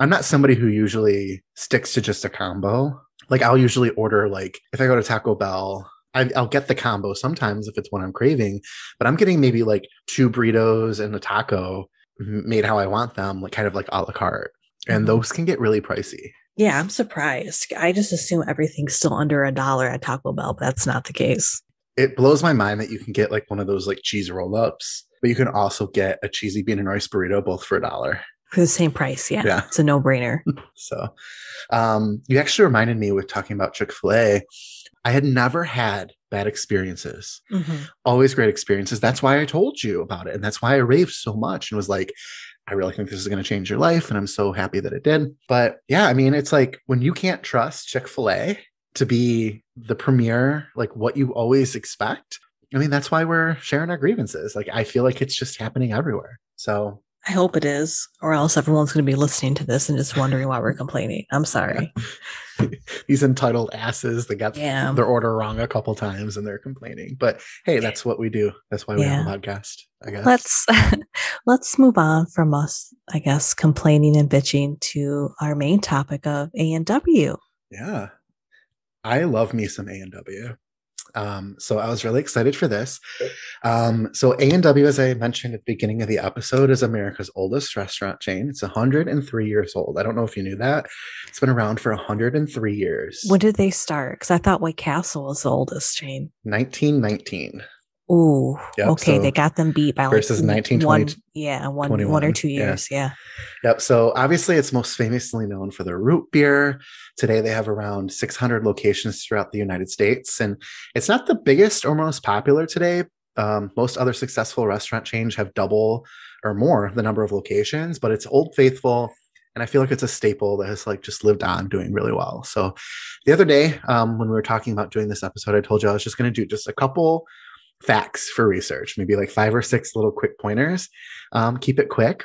i'm 0.00 0.08
not 0.08 0.24
somebody 0.24 0.54
who 0.54 0.68
usually 0.68 1.42
sticks 1.56 1.92
to 1.92 2.00
just 2.00 2.24
a 2.24 2.30
combo 2.30 2.98
like 3.28 3.42
i'll 3.42 3.58
usually 3.58 3.90
order 3.90 4.30
like 4.30 4.58
if 4.72 4.80
i 4.80 4.86
go 4.86 4.96
to 4.96 5.02
taco 5.02 5.34
bell 5.34 5.90
I, 6.14 6.30
i'll 6.34 6.46
get 6.46 6.68
the 6.68 6.74
combo 6.74 7.12
sometimes 7.12 7.68
if 7.68 7.76
it's 7.76 7.92
what 7.92 8.00
i'm 8.00 8.14
craving 8.14 8.62
but 8.98 9.06
i'm 9.06 9.16
getting 9.16 9.42
maybe 9.42 9.62
like 9.62 9.86
two 10.06 10.30
burritos 10.30 10.98
and 10.98 11.14
a 11.14 11.20
taco 11.20 11.86
made 12.18 12.64
how 12.64 12.78
i 12.78 12.86
want 12.86 13.14
them 13.14 13.42
like 13.42 13.52
kind 13.52 13.68
of 13.68 13.74
like 13.74 13.88
a 13.92 14.00
la 14.02 14.10
carte 14.12 14.52
and 14.88 15.04
Mhm. 15.04 15.06
those 15.06 15.32
can 15.32 15.44
get 15.44 15.60
really 15.60 15.80
pricey 15.80 16.30
Yeah, 16.58 16.80
I'm 16.80 16.88
surprised. 16.88 17.72
I 17.76 17.92
just 17.92 18.12
assume 18.14 18.42
everything's 18.48 18.94
still 18.94 19.12
under 19.12 19.44
a 19.44 19.52
dollar 19.52 19.86
at 19.88 20.00
Taco 20.00 20.32
Bell, 20.32 20.54
but 20.54 20.64
that's 20.64 20.86
not 20.86 21.04
the 21.04 21.12
case. 21.12 21.60
it 21.98 22.16
blows 22.16 22.42
my 22.42 22.52
mind 22.54 22.80
that 22.80 22.88
you 22.90 22.98
can 22.98 23.12
get 23.12 23.30
like 23.30 23.44
one 23.50 23.60
of 23.60 23.66
those 23.66 23.86
like 23.86 24.00
cheese 24.02 24.30
roll-ups 24.30 25.04
but 25.20 25.28
you 25.28 25.34
can 25.36 25.48
also 25.48 25.86
get 25.88 26.18
a 26.22 26.28
cheesy 26.28 26.62
bean 26.62 26.78
and 26.78 26.88
rice 26.88 27.08
burrito 27.08 27.44
both 27.44 27.62
for 27.64 27.76
a 27.76 27.80
dollar 27.82 28.20
For 28.52 28.60
the 28.60 28.66
same 28.66 28.90
price. 28.92 29.30
Yeah. 29.30 29.42
Yeah. 29.44 29.62
It's 29.66 29.78
a 29.78 29.82
no 29.84 30.00
brainer. 30.00 30.40
So, 30.76 31.08
um, 31.70 32.22
you 32.28 32.38
actually 32.38 32.64
reminded 32.66 32.96
me 32.96 33.10
with 33.12 33.26
talking 33.28 33.54
about 33.56 33.74
Chick 33.74 33.92
fil 33.92 34.12
A. 34.12 34.42
I 35.06 35.12
had 35.12 35.22
never 35.22 35.62
had 35.62 36.14
bad 36.32 36.48
experiences, 36.48 37.40
mm-hmm. 37.52 37.84
always 38.04 38.34
great 38.34 38.48
experiences. 38.48 38.98
That's 38.98 39.22
why 39.22 39.40
I 39.40 39.44
told 39.44 39.80
you 39.80 40.02
about 40.02 40.26
it. 40.26 40.34
And 40.34 40.42
that's 40.42 40.60
why 40.60 40.72
I 40.72 40.78
raved 40.78 41.12
so 41.12 41.32
much 41.32 41.70
and 41.70 41.76
was 41.76 41.88
like, 41.88 42.12
I 42.66 42.74
really 42.74 42.92
think 42.92 43.08
this 43.08 43.20
is 43.20 43.28
going 43.28 43.40
to 43.40 43.48
change 43.48 43.70
your 43.70 43.78
life. 43.78 44.08
And 44.08 44.18
I'm 44.18 44.26
so 44.26 44.50
happy 44.50 44.80
that 44.80 44.92
it 44.92 45.04
did. 45.04 45.32
But 45.48 45.76
yeah, 45.86 46.08
I 46.08 46.12
mean, 46.12 46.34
it's 46.34 46.52
like 46.52 46.80
when 46.86 47.02
you 47.02 47.12
can't 47.12 47.44
trust 47.44 47.86
Chick 47.86 48.08
fil 48.08 48.30
A 48.30 48.58
to 48.94 49.06
be 49.06 49.62
the 49.76 49.94
premier, 49.94 50.70
like 50.74 50.96
what 50.96 51.16
you 51.16 51.32
always 51.34 51.76
expect. 51.76 52.40
I 52.74 52.78
mean, 52.78 52.90
that's 52.90 53.12
why 53.12 53.22
we're 53.22 53.54
sharing 53.60 53.90
our 53.90 53.98
grievances. 53.98 54.56
Like, 54.56 54.68
I 54.72 54.82
feel 54.82 55.04
like 55.04 55.22
it's 55.22 55.36
just 55.36 55.60
happening 55.60 55.92
everywhere. 55.92 56.40
So, 56.56 57.00
I 57.28 57.32
hope 57.32 57.56
it 57.56 57.64
is, 57.64 58.08
or 58.22 58.32
else 58.34 58.56
everyone's 58.56 58.92
going 58.92 59.04
to 59.04 59.10
be 59.10 59.16
listening 59.16 59.54
to 59.56 59.64
this 59.66 59.88
and 59.88 59.98
just 59.98 60.16
wondering 60.16 60.46
why 60.46 60.60
we're 60.60 60.74
complaining. 60.76 61.24
I'm 61.32 61.44
sorry. 61.44 61.92
these 63.08 63.22
entitled 63.22 63.70
asses 63.74 64.26
that 64.28 64.36
got 64.36 64.56
Yeah. 64.56 64.92
their 64.92 65.04
order 65.04 65.34
wrong 65.36 65.58
a 65.60 65.66
couple 65.68 65.94
times 65.94 66.36
and 66.36 66.46
they're 66.46 66.58
complaining. 66.58 67.16
But 67.18 67.40
hey, 67.64 67.80
that's 67.80 68.04
what 68.04 68.18
we 68.18 68.28
do. 68.30 68.52
That's 68.70 68.86
why 68.86 68.94
we 68.94 69.02
have 69.02 69.26
a 69.26 69.30
podcast, 69.38 69.82
I 70.06 70.10
guess. 70.10 70.24
Let's 70.24 70.66
let's 71.46 71.78
move 71.78 71.98
on 71.98 72.26
from 72.26 72.54
us, 72.54 72.94
I 73.12 73.18
guess, 73.18 73.54
complaining 73.54 74.16
and 74.16 74.30
bitching 74.30 74.80
to 74.92 75.30
our 75.40 75.54
main 75.54 75.80
topic 75.80 76.26
of 76.26 76.50
A 76.56 76.72
and 76.72 76.86
W. 76.86 77.36
yeah. 77.70 78.08
I 79.04 79.22
love 79.22 79.54
me 79.54 79.68
some 79.68 79.88
A&W. 79.88 80.56
Um, 81.16 81.56
so 81.58 81.78
I 81.78 81.88
was 81.88 82.04
really 82.04 82.20
excited 82.20 82.54
for 82.54 82.68
this. 82.68 83.00
Um, 83.64 84.10
so 84.12 84.34
A&W, 84.38 84.86
as 84.86 85.00
I 85.00 85.14
mentioned 85.14 85.54
at 85.54 85.64
the 85.64 85.72
beginning 85.72 86.02
of 86.02 86.08
the 86.08 86.18
episode, 86.18 86.70
is 86.70 86.82
America's 86.82 87.30
oldest 87.34 87.74
restaurant 87.74 88.20
chain. 88.20 88.48
It's 88.48 88.62
103 88.62 89.48
years 89.48 89.74
old. 89.74 89.98
I 89.98 90.02
don't 90.02 90.14
know 90.14 90.24
if 90.24 90.36
you 90.36 90.42
knew 90.42 90.56
that. 90.56 90.86
It's 91.26 91.40
been 91.40 91.48
around 91.48 91.80
for 91.80 91.92
103 91.92 92.74
years. 92.74 93.24
When 93.28 93.40
did 93.40 93.56
they 93.56 93.70
start? 93.70 94.20
Because 94.20 94.30
I 94.30 94.38
thought 94.38 94.60
White 94.60 94.76
Castle 94.76 95.24
was 95.24 95.42
the 95.42 95.50
oldest 95.50 95.96
chain. 95.96 96.30
1919. 96.44 97.62
Ooh, 98.10 98.56
Yep, 98.78 98.88
okay. 98.88 99.16
so 99.16 99.22
they 99.22 99.32
got 99.32 99.56
them 99.56 99.72
beat 99.72 99.96
by 99.96 100.04
like 100.06 100.12
versus 100.12 100.40
one- 100.40 101.08
yeah, 101.34 101.66
one 101.66 101.88
21, 101.88 102.12
one 102.12 102.24
or 102.24 102.32
two 102.32 102.48
yeah. 102.48 102.66
years. 102.66 102.88
Yeah. 102.88 103.10
Yep. 103.64 103.80
So 103.80 104.12
obviously, 104.14 104.56
it's 104.56 104.72
most 104.72 104.96
famously 104.96 105.46
known 105.46 105.72
for 105.72 105.82
their 105.82 105.98
root 105.98 106.30
beer. 106.30 106.80
Today, 107.16 107.40
they 107.40 107.50
have 107.50 107.68
around 107.68 108.12
600 108.12 108.64
locations 108.64 109.24
throughout 109.24 109.50
the 109.50 109.58
United 109.58 109.90
States, 109.90 110.40
and 110.40 110.60
it's 110.94 111.08
not 111.08 111.26
the 111.26 111.34
biggest 111.34 111.84
or 111.84 111.94
most 111.96 112.22
popular 112.22 112.64
today. 112.64 113.04
Um, 113.36 113.70
most 113.76 113.96
other 113.96 114.12
successful 114.12 114.66
restaurant 114.66 115.04
chains 115.04 115.34
have 115.34 115.52
double 115.54 116.06
or 116.44 116.54
more 116.54 116.92
the 116.94 117.02
number 117.02 117.24
of 117.24 117.32
locations, 117.32 117.98
but 117.98 118.12
it's 118.12 118.26
Old 118.26 118.54
Faithful, 118.54 119.12
and 119.56 119.62
I 119.64 119.66
feel 119.66 119.80
like 119.80 119.90
it's 119.90 120.04
a 120.04 120.08
staple 120.08 120.56
that 120.58 120.68
has 120.68 120.86
like 120.86 121.02
just 121.02 121.24
lived 121.24 121.42
on, 121.42 121.68
doing 121.68 121.92
really 121.92 122.12
well. 122.12 122.44
So 122.44 122.76
the 123.24 123.32
other 123.32 123.44
day, 123.44 123.80
um, 123.88 124.18
when 124.18 124.28
we 124.28 124.34
were 124.34 124.42
talking 124.42 124.72
about 124.72 124.92
doing 124.92 125.08
this 125.08 125.24
episode, 125.24 125.56
I 125.56 125.60
told 125.60 125.82
you 125.82 125.88
I 125.88 125.92
was 125.92 126.04
just 126.04 126.16
going 126.16 126.32
to 126.32 126.40
do 126.40 126.46
just 126.46 126.68
a 126.68 126.72
couple 126.72 127.26
facts 127.82 128.28
for 128.30 128.46
research, 128.46 128.96
maybe 128.98 129.16
like 129.16 129.30
five 129.30 129.54
or 129.54 129.62
six 129.62 129.94
little 129.94 130.12
quick 130.12 130.38
pointers. 130.38 130.88
Um, 131.32 131.56
keep 131.58 131.78
it 131.78 131.88
quick. 131.88 132.24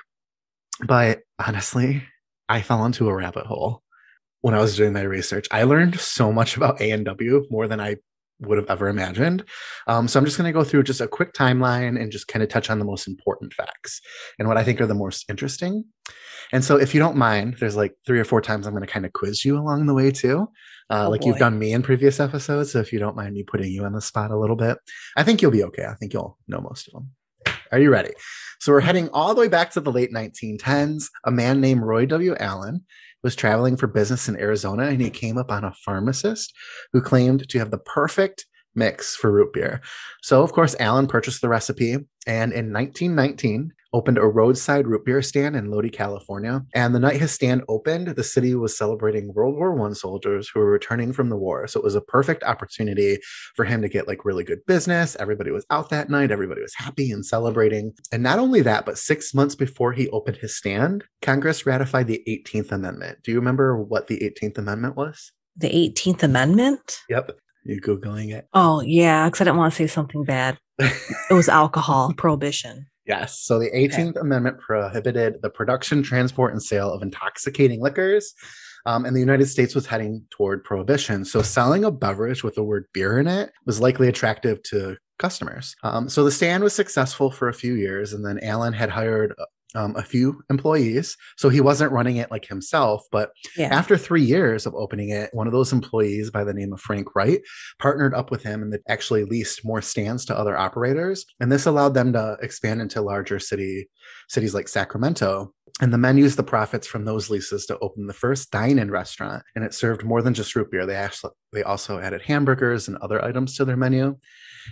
But 0.86 1.20
honestly, 1.46 2.04
I 2.50 2.62
fell 2.62 2.86
into 2.86 3.10
a 3.10 3.16
rabbit 3.16 3.46
hole 3.46 3.84
when 4.42 4.54
I 4.54 4.60
was 4.60 4.76
doing 4.76 4.94
my 4.94 5.02
research. 5.02 5.48
I 5.52 5.64
learned 5.64 6.00
so 6.00 6.32
much 6.32 6.58
about 6.58 6.82
A 6.82 6.92
and 6.92 7.06
W 7.06 7.46
more 7.50 7.68
than 7.68 7.80
I 7.80 7.98
would 8.42 8.58
have 8.58 8.70
ever 8.70 8.88
imagined. 8.88 9.46
Um, 9.88 10.08
so 10.08 10.20
I'm 10.20 10.26
just 10.26 10.38
going 10.38 10.52
to 10.52 10.58
go 10.58 10.64
through 10.64 10.84
just 10.84 11.02
a 11.02 11.08
quick 11.08 11.34
timeline 11.34 12.02
and 12.02 12.12
just 12.12 12.28
kind 12.28 12.42
of 12.42 12.50
touch 12.50 12.70
on 12.70 12.80
the 12.80 12.86
most 12.86 13.08
important 13.08 13.54
facts 13.54 14.02
and 14.40 14.48
what 14.48 14.58
I 14.58 14.64
think 14.64 14.82
are 14.82 14.88
the 14.88 14.96
most 14.96 15.30
interesting. 15.30 15.86
And 16.52 16.66
so, 16.66 16.76
if 16.78 16.94
you 16.94 17.00
don't 17.00 17.16
mind, 17.16 17.58
there's 17.60 17.78
like 17.78 17.94
three 18.06 18.20
or 18.20 18.26
four 18.26 18.42
times 18.42 18.68
I'm 18.68 18.74
going 18.74 18.86
to 18.86 18.92
kind 18.92 19.06
of 19.06 19.14
quiz 19.14 19.46
you 19.46 19.58
along 19.58 19.86
the 19.86 19.94
way 19.94 20.12
too, 20.12 20.50
uh, 20.92 21.06
Oh, 21.08 21.10
like 21.10 21.26
you've 21.26 21.38
done 21.38 21.58
me 21.58 21.74
in 21.74 21.82
previous 21.82 22.20
episodes. 22.20 22.72
So 22.72 22.80
if 22.80 22.92
you 22.92 23.00
don't 23.00 23.16
mind 23.16 23.34
me 23.34 23.44
putting 23.44 23.72
you 23.72 23.86
on 23.86 23.94
the 23.94 24.02
spot 24.02 24.32
a 24.32 24.38
little 24.38 24.56
bit, 24.56 24.78
I 25.16 25.24
think 25.24 25.42
you'll 25.42 25.52
be 25.52 25.64
okay. 25.64 25.86
I 25.86 25.96
think 25.96 26.14
you'll 26.14 26.38
know 26.48 26.62
most 26.62 26.88
of 26.88 26.94
them. 26.94 27.12
Are 27.72 27.80
you 27.80 27.90
ready? 27.90 28.12
So 28.60 28.72
we're 28.72 28.82
heading 28.82 29.10
all 29.10 29.34
the 29.34 29.42
way 29.42 29.48
back 29.48 29.72
to 29.72 29.80
the 29.80 29.92
late 29.92 30.12
1910s. 30.14 31.06
A 31.26 31.32
man 31.32 31.62
named 31.62 31.82
Roy 31.82 32.06
W. 32.06 32.36
Allen 32.40 32.86
was 33.24 33.36
traveling 33.36 33.78
for 33.78 33.88
business 33.88 34.28
in 34.28 34.40
Arizona 34.40 34.88
and 34.88 35.02
he 35.02 35.10
came 35.10 35.38
up 35.38 35.52
on 35.52 35.64
a 35.64 35.74
pharmacist 35.86 36.54
who 36.92 37.02
claimed 37.02 37.48
to 37.48 37.60
have 37.60 37.72
the 37.72 37.78
perfect 37.78 38.46
mix 38.76 39.16
for 39.16 39.32
root 39.32 39.54
beer. 39.54 39.82
So, 40.22 40.44
of 40.44 40.52
course, 40.52 40.76
Allen 40.80 41.08
purchased 41.08 41.42
the 41.42 41.50
recipe 41.50 41.94
and 42.28 42.54
in 42.54 42.74
1919 42.74 43.72
opened 43.94 44.18
a 44.18 44.26
roadside 44.26 44.88
root 44.88 45.06
beer 45.06 45.22
stand 45.22 45.56
in 45.56 45.70
Lodi, 45.70 45.90
California. 45.90 46.64
And 46.74 46.96
the 46.96 47.00
night 47.00 47.20
his 47.20 47.32
stand 47.32 47.64
opened, 47.68 48.08
the 48.08 48.24
city 48.24 48.56
was 48.56 48.78
celebrating 48.78 49.34
World 49.34 49.56
War 49.56 49.88
I 49.88 49.94
soldiers 49.94 50.50
who 50.50 50.60
were 50.60 50.72
returning 50.72 51.14
from 51.14 51.30
the 51.30 51.38
war. 51.38 51.68
So 51.68 51.80
it 51.80 51.84
was 51.84 51.96
a 51.96 52.02
perfect 52.02 52.44
opportunity 52.44 53.20
for 53.56 53.66
him 53.66 53.82
to 53.82 53.90
get 53.90 54.08
like 54.08 54.26
really 54.26 54.44
good 54.44 54.66
business. 54.66 55.16
Everybody 55.20 55.52
was 55.52 55.66
out 55.70 55.90
that 55.90 56.10
night, 56.10 56.32
everybody 56.32 56.62
was 56.62 56.76
happy 56.76 57.12
and 57.12 57.26
celebrating. 57.26 57.94
And 58.12 58.24
not 58.24 58.40
only 58.40 58.62
that, 58.62 58.86
but 58.86 58.98
six 58.98 59.34
months 59.34 59.56
before 59.56 59.94
he 59.94 60.10
opened 60.10 60.38
his 60.38 60.56
stand, 60.56 61.04
Congress 61.22 61.66
ratified 61.66 62.08
the 62.08 62.24
18th 62.28 62.72
Amendment. 62.72 63.20
Do 63.24 63.32
you 63.32 63.38
remember 63.38 63.78
what 63.78 64.08
the 64.08 64.20
18th 64.20 64.58
Amendment 64.58 64.96
was? 64.96 65.32
The 65.58 65.70
18th 65.70 66.24
Amendment. 66.24 67.02
Yep. 67.10 67.32
You 67.64 67.80
Googling 67.80 68.34
it. 68.34 68.48
Oh 68.54 68.82
yeah, 68.82 69.28
because 69.28 69.42
I 69.42 69.44
didn't 69.44 69.58
want 69.58 69.74
to 69.74 69.78
say 69.78 69.88
something 69.88 70.24
bad. 70.24 70.58
It 70.80 71.34
was 71.34 71.48
alcohol 71.48 72.12
prohibition. 72.18 72.88
Yes. 73.12 73.42
So 73.42 73.60
the 73.60 73.70
18th 73.72 74.16
Amendment 74.16 74.58
prohibited 74.60 75.42
the 75.42 75.50
production, 75.50 76.02
transport, 76.02 76.54
and 76.54 76.64
sale 76.64 76.94
of 76.94 77.02
intoxicating 77.02 77.82
liquors. 77.82 78.34
Um, 78.86 79.04
and 79.04 79.14
the 79.14 79.20
United 79.20 79.48
States 79.48 79.76
was 79.76 79.86
heading 79.86 80.26
toward 80.30 80.64
prohibition. 80.64 81.26
So 81.26 81.42
selling 81.42 81.84
a 81.84 81.92
beverage 81.92 82.42
with 82.42 82.56
the 82.56 82.64
word 82.64 82.86
beer 82.94 83.20
in 83.20 83.28
it 83.28 83.52
was 83.66 83.82
likely 83.82 84.08
attractive 84.08 84.64
to 84.64 84.96
customers. 85.20 85.76
Um, 85.84 86.08
so 86.08 86.24
the 86.24 86.32
stand 86.32 86.64
was 86.64 86.74
successful 86.74 87.30
for 87.30 87.50
a 87.50 87.54
few 87.54 87.74
years, 87.74 88.14
and 88.14 88.26
then 88.26 88.40
Allen 88.42 88.72
had 88.72 88.90
hired 88.90 89.36
um, 89.76 89.96
a 89.96 90.04
few 90.04 90.42
employees. 90.50 91.16
So 91.38 91.50
he 91.50 91.62
wasn't 91.62 91.92
running 91.92 92.18
it 92.18 92.32
like 92.32 92.46
himself, 92.46 93.06
but 93.12 93.32
Yeah. 93.58 93.68
after 93.68 93.98
three 93.98 94.24
years 94.24 94.66
of 94.66 94.76
opening 94.76 95.10
it, 95.10 95.30
one 95.34 95.48
of 95.48 95.54
those 95.54 95.72
employees 95.72 96.30
by 96.30 96.44
the 96.44 96.54
name 96.54 96.74
of 96.74 96.82
Frank 96.82 97.16
Wright 97.16 97.42
partnered 97.80 98.14
up 98.14 98.32
with 98.32 98.44
him 98.44 98.62
and 98.62 98.74
they 98.74 98.80
actually 98.88 99.24
leased 99.24 99.64
more 99.66 99.82
stands 99.82 100.26
to 100.26 100.38
other 100.38 100.58
operators. 100.58 101.26
And 101.40 101.52
this 101.52 101.66
allowed 101.66 101.94
them 101.94 102.14
to 102.14 102.38
expand 102.42 102.82
into 102.82 103.02
larger 103.02 103.40
city 103.40 103.90
cities 104.30 104.54
like 104.54 104.68
Sacramento. 104.68 105.54
And 105.82 105.92
the 105.94 105.98
men 105.98 106.18
used 106.18 106.38
the 106.38 106.44
profits 106.44 106.86
from 106.86 107.06
those 107.06 107.30
leases 107.30 107.66
to 107.68 107.80
open 107.80 108.06
the 108.06 108.14
first 108.14 108.52
dine-in 108.52 108.92
restaurant. 108.92 109.42
And 109.56 109.64
it 109.64 109.74
served 109.74 110.04
more 110.04 110.22
than 110.22 110.34
just 110.34 110.56
root 110.56 110.70
beer. 110.70 110.86
They 110.86 110.96
actually 110.96 111.32
they 111.54 111.64
also 111.64 112.00
added 112.00 112.22
hamburgers 112.22 112.88
and 112.88 112.98
other 112.98 113.24
items 113.24 113.56
to 113.56 113.66
their 113.66 113.78
menu. 113.78 114.18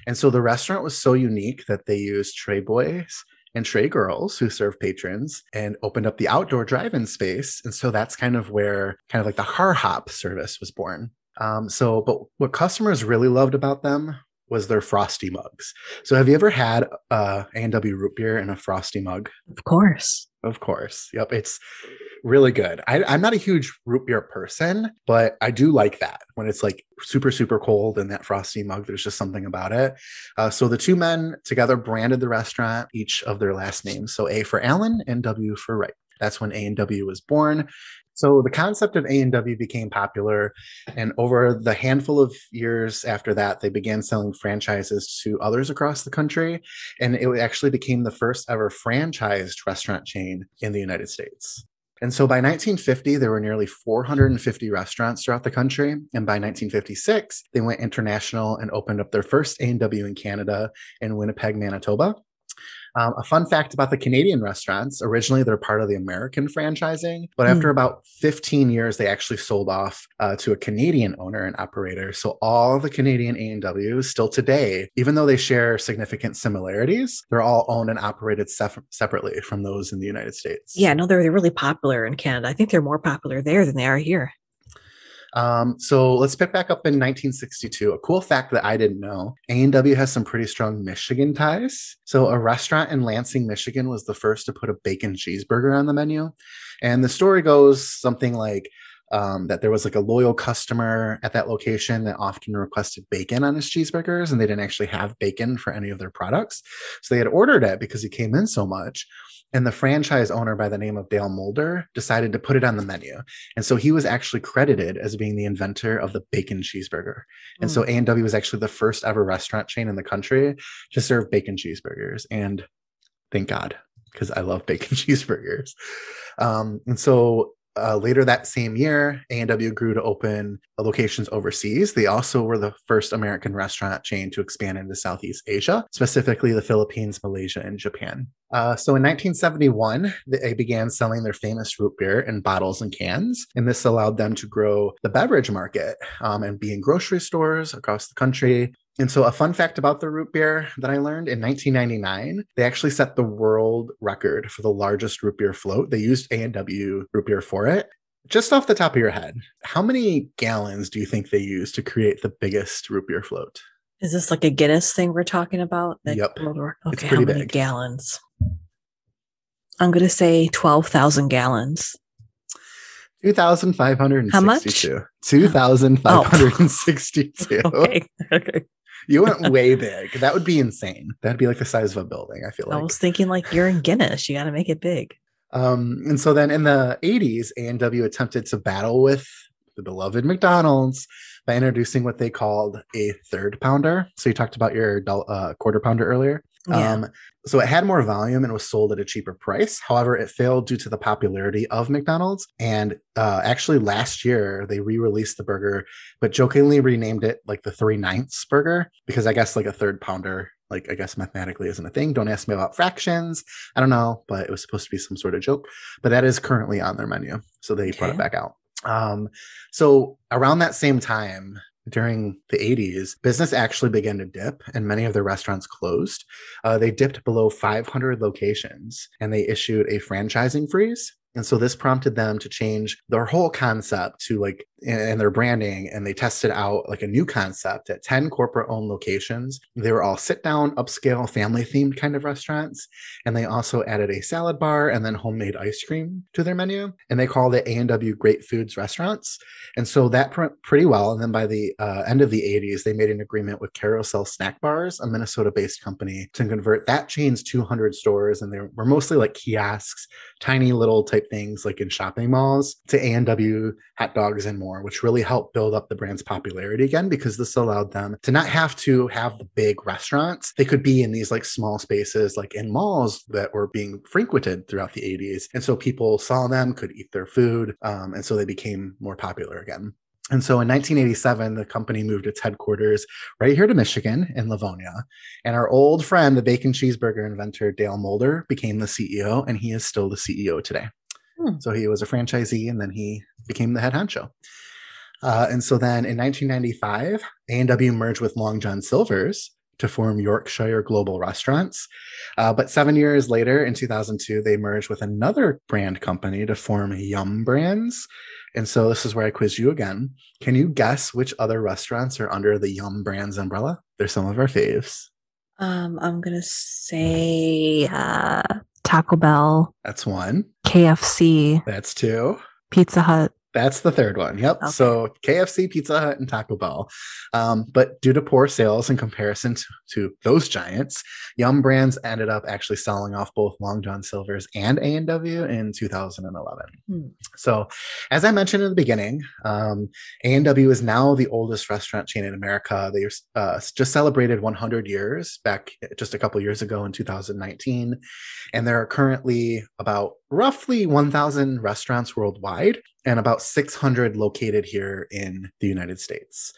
And 0.05 0.15
so 0.17 0.29
the 0.29 0.41
restaurant 0.41 0.83
was 0.83 0.97
so 0.99 1.13
unique 1.13 1.65
that 1.67 1.85
they 1.87 1.97
used 1.97 2.35
tray 2.35 2.59
boys 2.59 3.23
and 3.55 3.65
tray 3.65 3.87
Girls, 3.87 4.37
who 4.37 4.49
serve 4.49 4.79
patrons, 4.79 5.43
and 5.53 5.75
opened 5.81 6.05
up 6.05 6.17
the 6.17 6.27
outdoor 6.27 6.65
drive-in 6.65 7.05
space. 7.05 7.61
And 7.63 7.73
so 7.73 7.91
that's 7.91 8.15
kind 8.15 8.35
of 8.35 8.51
where 8.51 8.97
kind 9.09 9.19
of 9.19 9.25
like 9.25 9.35
the 9.35 9.43
Car 9.43 9.73
Hop 9.73 10.09
service 10.09 10.59
was 10.59 10.71
born. 10.71 11.11
Um, 11.39 11.69
so, 11.69 12.01
but 12.01 12.19
what 12.37 12.53
customers 12.53 13.03
really 13.03 13.27
loved 13.27 13.55
about 13.55 13.81
them 13.81 14.15
was 14.49 14.67
their 14.67 14.81
frosty 14.81 15.29
mugs. 15.29 15.73
So, 16.03 16.15
have 16.15 16.27
you 16.27 16.35
ever 16.35 16.49
had 16.49 16.87
uh, 17.11 17.43
A&W 17.55 17.95
root 17.95 18.15
beer 18.15 18.37
in 18.37 18.49
a 18.49 18.55
frosty 18.55 18.99
mug? 18.99 19.29
Of 19.49 19.63
course. 19.63 20.28
Of 20.43 20.59
course. 20.59 21.09
Yep. 21.13 21.33
It's 21.33 21.59
really 22.23 22.51
good. 22.51 22.81
I, 22.87 23.03
I'm 23.03 23.21
not 23.21 23.33
a 23.33 23.37
huge 23.37 23.77
root 23.85 24.07
beer 24.07 24.21
person, 24.21 24.91
but 25.05 25.37
I 25.41 25.51
do 25.51 25.71
like 25.71 25.99
that 25.99 26.21
when 26.35 26.47
it's 26.47 26.63
like 26.63 26.85
super, 27.01 27.31
super 27.31 27.59
cold 27.59 27.97
in 27.97 28.07
that 28.09 28.25
frosty 28.25 28.63
mug. 28.63 28.85
There's 28.85 29.03
just 29.03 29.17
something 29.17 29.45
about 29.45 29.71
it. 29.71 29.95
Uh, 30.37 30.49
so 30.49 30.67
the 30.67 30.77
two 30.77 30.95
men 30.95 31.35
together 31.43 31.75
branded 31.75 32.19
the 32.19 32.29
restaurant, 32.29 32.89
each 32.93 33.23
of 33.23 33.39
their 33.39 33.53
last 33.53 33.83
names. 33.85 34.13
So 34.13 34.29
A 34.29 34.43
for 34.43 34.61
Allen 34.61 35.03
and 35.07 35.23
W 35.23 35.55
for 35.55 35.77
Wright. 35.77 35.93
That's 36.19 36.41
when 36.41 36.51
A&W 36.51 37.05
was 37.05 37.21
born. 37.21 37.69
So 38.19 38.41
the 38.41 38.49
concept 38.49 38.97
of 38.97 39.05
A&W 39.05 39.55
became 39.55 39.89
popular, 39.89 40.53
and 40.97 41.13
over 41.17 41.53
the 41.53 41.73
handful 41.73 42.19
of 42.19 42.35
years 42.51 43.05
after 43.05 43.33
that, 43.35 43.61
they 43.61 43.69
began 43.69 44.01
selling 44.01 44.33
franchises 44.33 45.21
to 45.23 45.39
others 45.39 45.69
across 45.69 46.03
the 46.03 46.09
country, 46.09 46.61
and 46.99 47.15
it 47.15 47.39
actually 47.39 47.71
became 47.71 48.03
the 48.03 48.11
first 48.11 48.49
ever 48.49 48.69
franchised 48.69 49.65
restaurant 49.65 50.05
chain 50.05 50.45
in 50.59 50.73
the 50.73 50.81
United 50.81 51.07
States. 51.07 51.65
And 52.01 52.13
so 52.13 52.27
by 52.27 52.41
1950, 52.41 53.15
there 53.15 53.31
were 53.31 53.39
nearly 53.39 53.65
450 53.65 54.69
restaurants 54.69 55.23
throughout 55.23 55.43
the 55.43 55.51
country. 55.51 55.91
And 55.91 56.25
by 56.25 56.39
1956, 56.39 57.43
they 57.53 57.61
went 57.61 57.79
international 57.79 58.57
and 58.57 58.69
opened 58.71 58.99
up 58.99 59.11
their 59.11 59.23
first 59.23 59.61
A&W 59.61 60.05
in 60.05 60.15
Canada 60.15 60.71
in 60.99 61.15
Winnipeg, 61.15 61.55
Manitoba. 61.55 62.15
Um, 62.95 63.13
a 63.17 63.23
fun 63.23 63.45
fact 63.45 63.73
about 63.73 63.91
the 63.91 63.97
Canadian 63.97 64.41
restaurants 64.41 65.01
originally, 65.01 65.43
they're 65.43 65.57
part 65.57 65.81
of 65.81 65.89
the 65.89 65.95
American 65.95 66.47
franchising, 66.47 67.29
but 67.37 67.47
mm. 67.47 67.55
after 67.55 67.69
about 67.69 68.05
15 68.05 68.69
years, 68.69 68.97
they 68.97 69.07
actually 69.07 69.37
sold 69.37 69.69
off 69.69 70.07
uh, 70.19 70.35
to 70.37 70.51
a 70.51 70.57
Canadian 70.57 71.15
owner 71.19 71.45
and 71.45 71.55
operator. 71.59 72.11
So 72.13 72.37
all 72.41 72.79
the 72.79 72.89
Canadian 72.89 73.37
A&Ws 73.37 74.09
still 74.09 74.27
today, 74.27 74.89
even 74.95 75.15
though 75.15 75.25
they 75.25 75.37
share 75.37 75.77
significant 75.77 76.35
similarities, 76.37 77.23
they're 77.29 77.41
all 77.41 77.65
owned 77.67 77.89
and 77.89 77.99
operated 77.99 78.49
sef- 78.49 78.79
separately 78.89 79.39
from 79.41 79.63
those 79.63 79.93
in 79.93 79.99
the 79.99 80.07
United 80.07 80.35
States. 80.35 80.73
Yeah, 80.75 80.93
no, 80.93 81.05
they're, 81.05 81.21
they're 81.21 81.31
really 81.31 81.49
popular 81.51 82.05
in 82.05 82.15
Canada. 82.15 82.47
I 82.47 82.53
think 82.53 82.71
they're 82.71 82.81
more 82.81 82.99
popular 82.99 83.41
there 83.41 83.65
than 83.65 83.75
they 83.75 83.85
are 83.85 83.97
here. 83.97 84.33
Um, 85.33 85.79
so 85.79 86.15
let's 86.15 86.35
pick 86.35 86.51
back 86.51 86.69
up 86.69 86.85
in 86.85 86.93
1962. 86.93 87.93
A 87.93 87.99
cool 87.99 88.21
fact 88.21 88.51
that 88.51 88.65
I 88.65 88.77
didn't 88.77 88.99
know: 88.99 89.35
A&W 89.49 89.95
has 89.95 90.11
some 90.11 90.23
pretty 90.23 90.47
strong 90.47 90.83
Michigan 90.83 91.33
ties. 91.33 91.97
So 92.03 92.27
a 92.27 92.39
restaurant 92.39 92.91
in 92.91 93.03
Lansing, 93.03 93.47
Michigan, 93.47 93.89
was 93.89 94.05
the 94.05 94.13
first 94.13 94.45
to 94.47 94.53
put 94.53 94.69
a 94.69 94.75
bacon 94.83 95.15
cheeseburger 95.15 95.77
on 95.77 95.85
the 95.85 95.93
menu, 95.93 96.31
and 96.81 97.03
the 97.03 97.09
story 97.09 97.41
goes 97.41 97.89
something 97.89 98.33
like. 98.33 98.69
Um, 99.11 99.47
that 99.47 99.61
there 99.61 99.71
was 99.71 99.85
like 99.85 99.95
a 99.95 100.01
loyal 100.01 100.35
customer 100.35 101.19
at 101.23 101.33
that 101.33 101.49
location 101.49 102.03
that 102.03 102.17
often 102.19 102.55
requested 102.55 103.05
bacon 103.09 103.43
on 103.43 103.55
his 103.55 103.69
cheeseburgers, 103.69 104.31
and 104.31 104.39
they 104.39 104.45
didn't 104.45 104.63
actually 104.63 104.87
have 104.87 105.17
bacon 105.17 105.57
for 105.57 105.73
any 105.73 105.89
of 105.89 105.97
their 105.97 106.11
products. 106.11 106.61
So 107.01 107.15
they 107.15 107.19
had 107.19 107.27
ordered 107.27 107.63
it 107.63 107.79
because 107.79 108.03
he 108.03 108.09
came 108.09 108.35
in 108.35 108.45
so 108.45 108.67
much 108.67 109.07
and 109.53 109.65
the 109.65 109.71
franchise 109.71 110.29
owner 110.29 110.55
by 110.55 110.69
the 110.69 110.77
name 110.77 110.97
of 110.97 111.09
Dale 111.09 111.29
Mulder 111.29 111.87
decided 111.95 112.31
to 112.33 112.39
put 112.39 112.55
it 112.55 112.63
on 112.63 112.77
the 112.77 112.85
menu. 112.85 113.19
And 113.55 113.65
so 113.65 113.75
he 113.75 113.91
was 113.91 114.05
actually 114.05 114.41
credited 114.41 114.97
as 114.97 115.15
being 115.15 115.35
the 115.35 115.45
inventor 115.45 115.97
of 115.97 116.13
the 116.13 116.21
bacon 116.31 116.61
cheeseburger. 116.61 117.21
And 117.59 117.69
mm. 117.69 117.73
so 117.73 117.83
A&W 117.83 118.23
was 118.23 118.35
actually 118.35 118.59
the 118.59 118.67
first 118.67 119.03
ever 119.03 119.23
restaurant 119.23 119.67
chain 119.67 119.87
in 119.87 119.95
the 119.95 120.03
country 120.03 120.55
to 120.91 121.01
serve 121.01 121.31
bacon 121.31 121.55
cheeseburgers. 121.55 122.25
And 122.29 122.63
thank 123.31 123.47
God, 123.47 123.75
because 124.11 124.29
I 124.29 124.41
love 124.41 124.65
bacon 124.65 124.89
cheeseburgers. 124.95 125.71
Um, 126.37 126.81
and 126.85 126.99
so 126.99 127.53
uh, 127.81 127.97
later 127.97 128.25
that 128.25 128.47
same 128.47 128.75
year, 128.75 129.21
A&W 129.29 129.71
grew 129.71 129.93
to 129.93 130.01
open 130.01 130.59
locations 130.77 131.29
overseas. 131.31 131.93
They 131.93 132.05
also 132.05 132.43
were 132.43 132.57
the 132.57 132.73
first 132.87 133.13
American 133.13 133.53
restaurant 133.53 134.03
chain 134.03 134.31
to 134.31 134.41
expand 134.41 134.77
into 134.77 134.95
Southeast 134.95 135.43
Asia, 135.47 135.85
specifically 135.91 136.51
the 136.51 136.61
Philippines, 136.61 137.19
Malaysia, 137.23 137.61
and 137.61 137.77
Japan. 137.77 138.27
Uh, 138.51 138.75
so 138.75 138.95
in 138.95 139.03
1971, 139.03 140.13
they 140.25 140.53
began 140.53 140.89
selling 140.89 141.23
their 141.23 141.33
famous 141.33 141.79
root 141.79 141.93
beer 141.97 142.21
in 142.21 142.41
bottles 142.41 142.81
and 142.81 142.95
cans, 142.97 143.45
and 143.55 143.67
this 143.67 143.85
allowed 143.85 144.17
them 144.17 144.33
to 144.35 144.47
grow 144.47 144.91
the 145.03 145.09
beverage 145.09 145.51
market 145.51 145.97
um, 146.21 146.41
and 146.43 146.59
be 146.59 146.73
in 146.73 146.81
grocery 146.81 147.19
stores 147.19 147.73
across 147.73 148.07
the 148.07 148.15
country. 148.15 148.73
And 148.99 149.09
so, 149.09 149.23
a 149.23 149.31
fun 149.31 149.53
fact 149.53 149.77
about 149.77 150.01
the 150.01 150.09
root 150.09 150.33
beer 150.33 150.67
that 150.77 150.91
I 150.91 150.97
learned 150.97 151.29
in 151.29 151.39
1999, 151.39 152.43
they 152.57 152.63
actually 152.63 152.89
set 152.89 153.15
the 153.15 153.23
world 153.23 153.91
record 154.01 154.51
for 154.51 154.61
the 154.61 154.71
largest 154.71 155.23
root 155.23 155.37
beer 155.37 155.53
float. 155.53 155.89
They 155.89 155.99
used 155.99 156.29
A&W 156.33 157.05
root 157.13 157.25
beer 157.25 157.41
for 157.41 157.65
it. 157.65 157.87
Just 158.27 158.51
off 158.51 158.67
the 158.67 158.75
top 158.75 158.91
of 158.91 158.97
your 158.97 159.09
head, 159.09 159.35
how 159.63 159.81
many 159.81 160.27
gallons 160.37 160.89
do 160.89 160.99
you 160.99 161.05
think 161.05 161.29
they 161.29 161.39
used 161.39 161.75
to 161.75 161.81
create 161.81 162.21
the 162.21 162.33
biggest 162.41 162.89
root 162.89 163.07
beer 163.07 163.23
float? 163.23 163.61
Is 164.01 164.11
this 164.11 164.29
like 164.29 164.43
a 164.43 164.49
Guinness 164.49 164.91
thing 164.93 165.13
we're 165.13 165.23
talking 165.23 165.61
about? 165.61 166.01
Yep. 166.05 166.37
Okay, 166.37 166.71
it's 166.87 167.01
pretty 167.01 167.15
how 167.15 167.21
many 167.21 167.39
big. 167.39 167.53
gallons? 167.53 168.19
I'm 169.79 169.91
going 169.91 170.03
to 170.03 170.09
say 170.09 170.49
12,000 170.49 171.29
gallons. 171.29 171.95
2,562. 173.23 174.31
How 174.31 174.41
much? 174.41 174.63
2,562. 175.21 177.61
Oh. 177.63 177.69
Okay. 177.83 178.05
okay. 178.31 178.65
You 179.07 179.23
went 179.23 179.49
way 179.49 179.75
big. 179.75 180.11
That 180.13 180.33
would 180.33 180.45
be 180.45 180.59
insane. 180.59 181.11
That'd 181.21 181.39
be 181.39 181.47
like 181.47 181.59
the 181.59 181.65
size 181.65 181.91
of 181.91 181.97
a 181.97 182.05
building, 182.05 182.43
I 182.47 182.51
feel 182.51 182.67
like. 182.69 182.79
I 182.79 182.81
was 182.81 182.97
thinking 182.97 183.27
like 183.27 183.51
you're 183.51 183.67
in 183.67 183.81
Guinness. 183.81 184.29
You 184.29 184.35
got 184.35 184.43
to 184.45 184.51
make 184.51 184.69
it 184.69 184.81
big. 184.81 185.15
Um, 185.51 186.03
and 186.05 186.19
so 186.19 186.33
then 186.33 186.51
in 186.51 186.63
the 186.63 186.99
80s, 187.01 187.51
A&W 187.57 188.03
attempted 188.03 188.45
to 188.47 188.57
battle 188.57 189.01
with 189.01 189.27
the 189.75 189.83
beloved 189.83 190.25
McDonald's 190.25 191.07
by 191.47 191.55
introducing 191.55 192.03
what 192.03 192.17
they 192.17 192.29
called 192.29 192.83
a 192.95 193.13
third 193.31 193.57
pounder. 193.61 194.07
So 194.17 194.29
you 194.29 194.33
talked 194.33 194.55
about 194.55 194.75
your 194.75 195.01
uh, 195.07 195.53
quarter 195.59 195.79
pounder 195.79 196.05
earlier. 196.05 196.43
Yeah. 196.67 196.91
Um, 196.93 197.07
so 197.49 197.59
it 197.59 197.67
had 197.67 197.85
more 197.85 198.01
volume 198.03 198.43
and 198.43 198.53
was 198.53 198.67
sold 198.67 198.91
at 198.91 198.99
a 198.99 199.05
cheaper 199.05 199.33
price. 199.33 199.79
However, 199.79 200.15
it 200.15 200.29
failed 200.29 200.67
due 200.67 200.77
to 200.77 200.89
the 200.89 200.97
popularity 200.97 201.67
of 201.67 201.89
McDonald's. 201.89 202.47
And 202.59 202.97
uh, 203.15 203.41
actually, 203.43 203.79
last 203.79 204.23
year 204.23 204.65
they 204.69 204.79
re-released 204.79 205.37
the 205.37 205.43
burger, 205.43 205.85
but 206.21 206.31
jokingly 206.31 206.79
renamed 206.79 207.23
it 207.23 207.39
like 207.47 207.63
the 207.63 207.71
three 207.71 207.97
ninths 207.97 208.45
burger 208.45 208.91
because 209.07 209.25
I 209.25 209.33
guess 209.33 209.55
like 209.55 209.65
a 209.65 209.73
third 209.73 209.99
pounder, 209.99 210.51
like 210.69 210.89
I 210.91 210.95
guess 210.95 211.17
mathematically 211.17 211.67
isn't 211.69 211.85
a 211.85 211.89
thing. 211.89 212.13
Don't 212.13 212.27
ask 212.27 212.47
me 212.47 212.53
about 212.53 212.75
fractions. 212.75 213.43
I 213.75 213.79
don't 213.79 213.89
know, 213.89 214.23
but 214.27 214.43
it 214.43 214.51
was 214.51 214.61
supposed 214.61 214.85
to 214.85 214.91
be 214.91 214.99
some 214.99 215.17
sort 215.17 215.33
of 215.33 215.41
joke. 215.41 215.67
But 216.03 216.09
that 216.09 216.23
is 216.23 216.39
currently 216.39 216.79
on 216.79 216.97
their 216.97 217.07
menu, 217.07 217.41
so 217.61 217.73
they 217.73 217.89
okay. 217.89 217.97
brought 217.97 218.11
it 218.11 218.17
back 218.17 218.35
out. 218.35 218.53
Um, 218.85 219.29
so 219.71 220.17
around 220.31 220.59
that 220.59 220.75
same 220.75 220.99
time, 220.99 221.59
during 221.89 222.37
the 222.49 222.57
80s, 222.57 223.15
business 223.21 223.53
actually 223.53 223.89
began 223.89 224.17
to 224.19 224.25
dip 224.25 224.63
and 224.73 224.87
many 224.87 225.05
of 225.05 225.13
their 225.13 225.23
restaurants 225.23 225.67
closed. 225.67 226.25
Uh, 226.63 226.77
they 226.77 226.91
dipped 226.91 227.23
below 227.23 227.49
500 227.49 228.21
locations 228.21 229.09
and 229.19 229.33
they 229.33 229.47
issued 229.47 229.87
a 229.87 229.99
franchising 229.99 230.69
freeze. 230.69 231.15
And 231.35 231.45
so 231.45 231.57
this 231.57 231.75
prompted 231.75 232.15
them 232.15 232.39
to 232.39 232.49
change 232.49 233.01
their 233.09 233.25
whole 233.25 233.49
concept 233.49 234.25
to 234.25 234.39
like 234.39 234.65
and 234.85 235.19
their 235.19 235.31
branding 235.31 235.89
and 235.89 236.05
they 236.05 236.13
tested 236.13 236.51
out 236.51 236.87
like 236.89 237.01
a 237.01 237.07
new 237.07 237.25
concept 237.25 237.89
at 237.89 238.03
10 238.03 238.29
corporate 238.29 238.67
owned 238.69 238.87
locations. 238.87 239.59
They 239.75 239.91
were 239.91 240.03
all 240.03 240.17
sit 240.17 240.43
down 240.43 240.75
upscale 240.75 241.29
family 241.29 241.63
themed 241.63 241.97
kind 241.97 242.15
of 242.15 242.23
restaurants 242.23 242.87
and 243.25 243.35
they 243.35 243.45
also 243.45 243.83
added 243.85 244.09
a 244.09 244.21
salad 244.21 244.59
bar 244.59 244.89
and 244.89 245.05
then 245.05 245.15
homemade 245.15 245.55
ice 245.55 245.83
cream 245.83 246.23
to 246.33 246.43
their 246.43 246.55
menu 246.55 246.93
and 247.09 247.19
they 247.19 247.27
called 247.27 247.55
it 247.55 247.67
a&w 247.67 248.15
great 248.15 248.45
foods 248.45 248.77
restaurants. 248.77 249.37
And 249.77 249.87
so 249.87 250.09
that 250.09 250.31
pr- 250.31 250.45
pretty 250.63 250.85
well 250.85 251.11
and 251.11 251.21
then 251.21 251.31
by 251.31 251.45
the 251.45 251.73
uh, 251.79 252.03
end 252.07 252.21
of 252.21 252.29
the 252.29 252.41
80s 252.41 252.83
they 252.83 252.93
made 252.93 253.09
an 253.09 253.21
agreement 253.21 253.61
with 253.61 253.73
carousel 253.73 254.25
snack 254.25 254.59
bars 254.61 254.99
a 254.99 255.07
minnesota 255.07 255.51
based 255.51 255.83
company 255.83 256.29
to 256.33 256.47
convert 256.47 256.85
that 256.85 257.07
chain's 257.07 257.43
200 257.43 257.93
stores 257.95 258.41
and 258.41 258.51
they 258.51 258.59
were 258.59 258.85
mostly 258.85 259.17
like 259.17 259.33
kiosks 259.33 260.07
tiny 260.39 260.71
little 260.71 261.03
type 261.03 261.27
things 261.29 261.65
like 261.65 261.79
in 261.81 261.89
shopping 261.89 262.31
malls 262.31 262.75
to 262.87 262.97
a&w 262.97 263.73
hot 263.97 264.15
dogs 264.15 264.45
and 264.45 264.57
more 264.57 264.68
more, 264.69 264.83
which 264.83 265.01
really 265.01 265.23
helped 265.23 265.53
build 265.53 265.73
up 265.73 265.89
the 265.89 265.95
brand's 265.95 266.21
popularity 266.21 266.83
again 266.83 267.09
because 267.09 267.37
this 267.37 267.55
allowed 267.55 267.91
them 267.91 268.15
to 268.21 268.31
not 268.31 268.47
have 268.47 268.75
to 268.75 269.07
have 269.07 269.37
the 269.37 269.49
big 269.55 269.85
restaurants. 269.85 270.53
They 270.57 270.65
could 270.65 270.83
be 270.83 271.01
in 271.01 271.11
these 271.11 271.31
like 271.31 271.43
small 271.43 271.79
spaces, 271.79 272.37
like 272.37 272.53
in 272.53 272.71
malls 272.71 273.23
that 273.29 273.53
were 273.53 273.67
being 273.67 274.01
frequented 274.07 274.67
throughout 274.67 274.93
the 274.93 275.01
80s. 275.01 275.45
And 275.55 275.63
so 275.63 275.75
people 275.75 276.19
saw 276.19 276.47
them, 276.47 276.73
could 276.73 276.91
eat 276.91 277.11
their 277.11 277.25
food. 277.25 277.75
Um, 277.81 278.13
and 278.13 278.23
so 278.23 278.35
they 278.35 278.45
became 278.45 278.95
more 278.99 279.15
popular 279.15 279.57
again. 279.57 279.93
And 280.31 280.43
so 280.43 280.61
in 280.61 280.67
1987, 280.67 281.55
the 281.55 281.65
company 281.65 282.03
moved 282.03 282.27
its 282.27 282.39
headquarters 282.39 283.03
right 283.39 283.55
here 283.55 283.65
to 283.65 283.73
Michigan 283.73 284.31
in 284.35 284.47
Livonia. 284.47 284.93
And 285.43 285.55
our 285.55 285.67
old 285.67 286.05
friend, 286.05 286.37
the 286.37 286.43
bacon 286.43 286.71
cheeseburger 286.71 287.25
inventor 287.25 287.71
Dale 287.71 287.97
Mulder, 287.97 288.45
became 288.47 288.77
the 288.77 288.85
CEO, 288.85 289.43
and 289.47 289.57
he 289.57 289.71
is 289.71 289.85
still 289.85 290.07
the 290.07 290.15
CEO 290.15 290.63
today. 290.63 290.89
Hmm. 291.39 291.59
So 291.59 291.71
he 291.71 291.87
was 291.87 292.01
a 292.01 292.05
franchisee 292.05 292.69
and 292.69 292.81
then 292.81 292.91
he 292.91 293.23
became 293.47 293.73
the 293.73 293.81
head 293.81 293.93
honcho. 293.93 294.29
Uh, 295.21 295.47
and 295.49 295.63
so 295.63 295.77
then 295.77 296.05
in 296.05 296.17
1995, 296.17 297.21
A&W 297.49 297.91
merged 297.91 298.21
with 298.21 298.37
Long 298.37 298.59
John 298.59 298.81
Silver's 298.81 299.51
to 299.79 299.87
form 299.87 300.19
Yorkshire 300.19 300.83
Global 300.83 301.19
Restaurants. 301.19 301.87
Uh, 302.37 302.53
but 302.53 302.69
seven 302.69 302.95
years 302.95 303.29
later, 303.29 303.65
in 303.65 303.73
2002, 303.73 304.41
they 304.41 304.57
merged 304.57 304.89
with 304.89 305.01
another 305.01 305.59
brand 305.67 306.01
company 306.01 306.45
to 306.45 306.55
form 306.55 306.93
Yum 306.95 307.43
Brands. 307.43 308.07
And 308.55 308.67
so 308.67 308.89
this 308.89 309.05
is 309.05 309.15
where 309.15 309.25
I 309.25 309.31
quiz 309.31 309.57
you 309.57 309.71
again. 309.71 310.11
Can 310.41 310.55
you 310.55 310.69
guess 310.69 311.13
which 311.13 311.33
other 311.39 311.61
restaurants 311.61 312.19
are 312.19 312.31
under 312.31 312.59
the 312.59 312.69
Yum 312.69 313.03
Brands 313.03 313.37
umbrella? 313.37 313.79
They're 313.97 314.07
some 314.07 314.27
of 314.27 314.37
our 314.37 314.47
faves. 314.47 315.05
Um, 315.59 315.99
I'm 316.01 316.21
gonna 316.21 316.41
say 316.41 317.87
uh, 317.91 318.41
Taco 318.83 319.17
Bell, 319.17 319.75
That's 319.83 320.05
one. 320.05 320.45
KFC, 320.69 321.65
That's 321.65 321.95
two. 321.95 322.39
Pizza 322.69 323.01
Hut. 323.01 323.31
That's 323.53 323.79
the 323.79 323.91
third 323.91 324.17
one. 324.17 324.37
Yep. 324.37 324.57
Okay. 324.57 324.71
So 324.71 325.13
KFC, 325.25 325.69
Pizza 325.69 325.99
Hut, 325.99 326.19
and 326.19 326.29
Taco 326.29 326.55
Bell. 326.55 326.89
Um, 327.33 327.65
but 327.71 327.99
due 328.01 328.13
to 328.13 328.21
poor 328.21 328.47
sales 328.47 328.89
in 328.89 328.97
comparison 328.97 329.55
to, 329.55 329.63
to 329.93 330.13
those 330.23 330.47
giants, 330.47 331.03
Yum 331.37 331.61
Brands 331.61 331.97
ended 332.03 332.29
up 332.29 332.43
actually 332.47 332.75
selling 332.75 333.15
off 333.15 333.33
both 333.33 333.55
Long 333.59 333.81
John 333.81 334.03
Silver's 334.03 334.47
and 334.55 334.77
A 334.79 334.95
and 334.95 335.07
W 335.07 335.45
in 335.45 335.71
2011. 335.73 336.65
Hmm. 336.87 337.07
So, 337.37 337.67
as 338.11 338.23
I 338.23 338.31
mentioned 338.31 338.63
in 338.63 338.69
the 338.69 338.75
beginning, 338.75 339.21
um, 339.45 339.89
A&W 340.23 340.69
is 340.69 340.81
now 340.81 341.15
the 341.15 341.27
oldest 341.27 341.69
restaurant 341.69 342.07
chain 342.07 342.25
in 342.25 342.33
America. 342.33 342.91
They 342.93 343.07
uh, 343.35 343.59
just 343.75 343.91
celebrated 343.91 344.41
100 344.41 344.87
years 344.87 345.39
back 345.43 345.71
just 345.97 346.13
a 346.13 346.19
couple 346.19 346.39
years 346.41 346.61
ago 346.61 346.85
in 346.85 346.91
2019, 346.91 347.99
and 348.53 348.67
there 348.67 348.79
are 348.79 348.85
currently 348.85 349.63
about 349.79 350.13
roughly 350.29 350.85
1,000 350.85 351.61
restaurants 351.61 352.15
worldwide 352.15 352.79
and 353.05 353.19
about 353.19 353.41
600 353.41 354.15
located 354.15 354.65
here 354.65 355.07
in 355.11 355.51
the 355.59 355.67
United 355.67 355.99
States. 355.99 356.53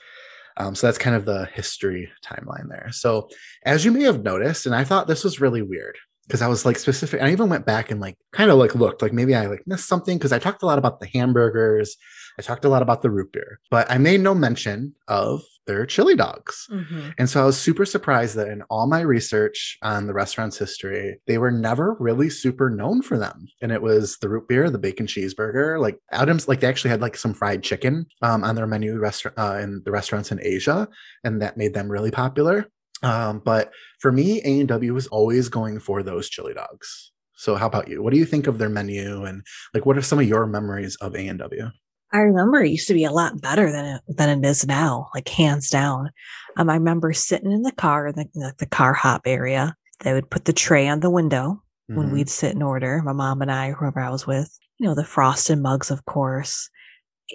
Um, 0.58 0.75
so 0.75 0.88
that's 0.88 0.97
kind 0.97 1.15
of 1.15 1.25
the 1.25 1.45
history 1.54 2.12
timeline 2.25 2.69
there. 2.69 2.89
So, 2.91 3.30
as 3.65 3.86
you 3.86 3.91
may 3.91 4.04
have 4.04 4.23
noticed, 4.23 4.65
and 4.65 4.75
I 4.75 4.84
thought 4.84 5.08
this 5.08 5.23
was 5.23 5.39
really 5.39 5.62
weird 5.62 5.97
because 6.27 6.41
I 6.41 6.47
was 6.47 6.65
like 6.65 6.77
specific. 6.77 7.21
I 7.21 7.32
even 7.32 7.49
went 7.49 7.65
back 7.65 7.91
and 7.91 8.01
like 8.01 8.17
kind 8.32 8.51
of 8.51 8.58
like 8.58 8.75
looked 8.75 9.01
like 9.01 9.13
maybe 9.13 9.34
I 9.34 9.47
like 9.47 9.63
missed 9.65 9.88
something 9.88 10.17
because 10.17 10.32
I 10.32 10.39
talked 10.39 10.63
a 10.63 10.65
lot 10.65 10.77
about 10.77 10.99
the 10.99 11.08
hamburgers. 11.08 11.95
I 12.38 12.41
talked 12.41 12.65
a 12.65 12.70
lot 12.70 12.82
about 12.82 13.02
the 13.02 13.10
root 13.10 13.32
beer, 13.32 13.60
but 13.70 13.89
I 13.91 13.98
made 13.98 14.22
no 14.22 14.34
mention 14.34 14.96
of 15.08 15.44
their 15.67 15.86
chili 15.86 16.15
dogs. 16.15 16.67
Mhm. 16.72 17.13
And 17.20 17.30
so 17.30 17.44
I 17.44 17.46
was 17.46 17.58
super 17.58 17.86
surprised 17.86 18.36
that 18.36 18.48
in 18.48 18.63
all 18.63 18.88
my 18.88 19.02
research 19.02 19.78
on 19.84 20.08
the 20.08 20.13
restaurant's 20.13 20.58
history, 20.58 21.20
they 21.28 21.38
were 21.38 21.52
never 21.52 21.96
really 22.00 22.30
super 22.30 22.70
known 22.70 23.02
for 23.04 23.17
them. 23.17 23.46
And 23.62 23.72
it 23.72 23.82
was 23.82 24.17
the 24.17 24.30
root 24.30 24.48
beer, 24.48 24.70
the 24.70 24.80
bacon 24.80 25.06
cheeseburger, 25.06 25.80
like 25.80 26.00
Adams, 26.12 26.48
like 26.48 26.62
they 26.62 26.67
actually 26.67 26.89
had 26.89 27.02
like 27.02 27.15
some 27.15 27.34
fried 27.34 27.62
chicken 27.63 28.08
um, 28.24 28.44
on 28.44 28.56
their 28.56 28.67
menu 28.67 28.98
restaurant 28.98 29.38
uh, 29.38 29.60
in 29.62 29.82
the 29.86 29.91
restaurants 29.91 30.32
in 30.32 30.39
Asia, 30.41 30.88
and 31.24 31.41
that 31.41 31.58
made 31.58 31.74
them 31.76 31.89
really 31.91 32.12
popular. 32.12 32.65
Um, 33.04 33.41
but 33.44 33.72
for 34.00 34.12
me, 34.12 34.41
A 34.44 34.60
and 34.60 34.67
W 34.70 34.94
was 34.94 35.08
always 35.08 35.48
going 35.50 35.80
for 35.80 36.02
those 36.04 36.28
chili 36.30 36.54
dogs. 36.54 37.12
So 37.36 37.56
how 37.56 37.65
about 37.65 37.88
you? 37.88 38.04
What 38.04 38.13
do 38.13 38.20
you 38.20 38.26
think 38.26 38.46
of 38.48 38.58
their 38.58 38.70
menu, 38.70 39.26
and 39.26 39.44
like 39.74 39.86
what 39.86 39.98
are 39.98 40.02
some 40.02 40.20
of 40.20 40.28
your 40.28 40.46
memories 40.46 40.96
of 40.98 41.15
A 41.15 41.28
and 41.28 41.39
W? 41.39 41.70
I 42.13 42.19
remember 42.19 42.62
it 42.62 42.71
used 42.71 42.88
to 42.89 42.93
be 42.93 43.06
a 43.06 43.12
lot 43.12 43.39
better 43.41 43.71
than 43.71 43.86
it 43.86 44.02
than 44.08 44.43
it 44.43 44.47
is 44.47 44.65
now, 44.67 45.10
like 45.15 45.30
hands 45.30 45.69
down. 45.69 46.10
Um, 46.58 46.69
I 46.69 46.74
remember 46.76 47.13
sitting 47.13 47.52
in 47.52 47.62
the 47.62 47.71
car, 47.71 48.08
in 48.08 48.15
the, 48.15 48.26
the, 48.34 48.54
the 48.60 48.65
car 48.65 48.93
hop 48.93 49.21
area. 49.26 49.76
They 50.02 50.13
would 50.13 50.30
put 50.30 50.45
the 50.45 50.54
tray 50.54 50.88
on 50.88 51.00
the 51.00 51.10
window 51.10 51.62
when 51.88 52.08
Mhm. 52.10 52.13
we'd 52.13 52.30
sit 52.30 52.54
and 52.54 52.63
order. 52.63 53.02
My 53.04 53.13
mom 53.13 53.41
and 53.41 53.52
I, 53.52 53.71
whoever 53.71 54.00
I 54.00 54.10
was 54.10 54.26
with, 54.28 54.58
you 54.78 54.88
know, 54.88 54.95
the 54.95 55.04
frosted 55.06 55.60
mugs, 55.60 55.91
of 55.91 56.04
course, 56.06 56.69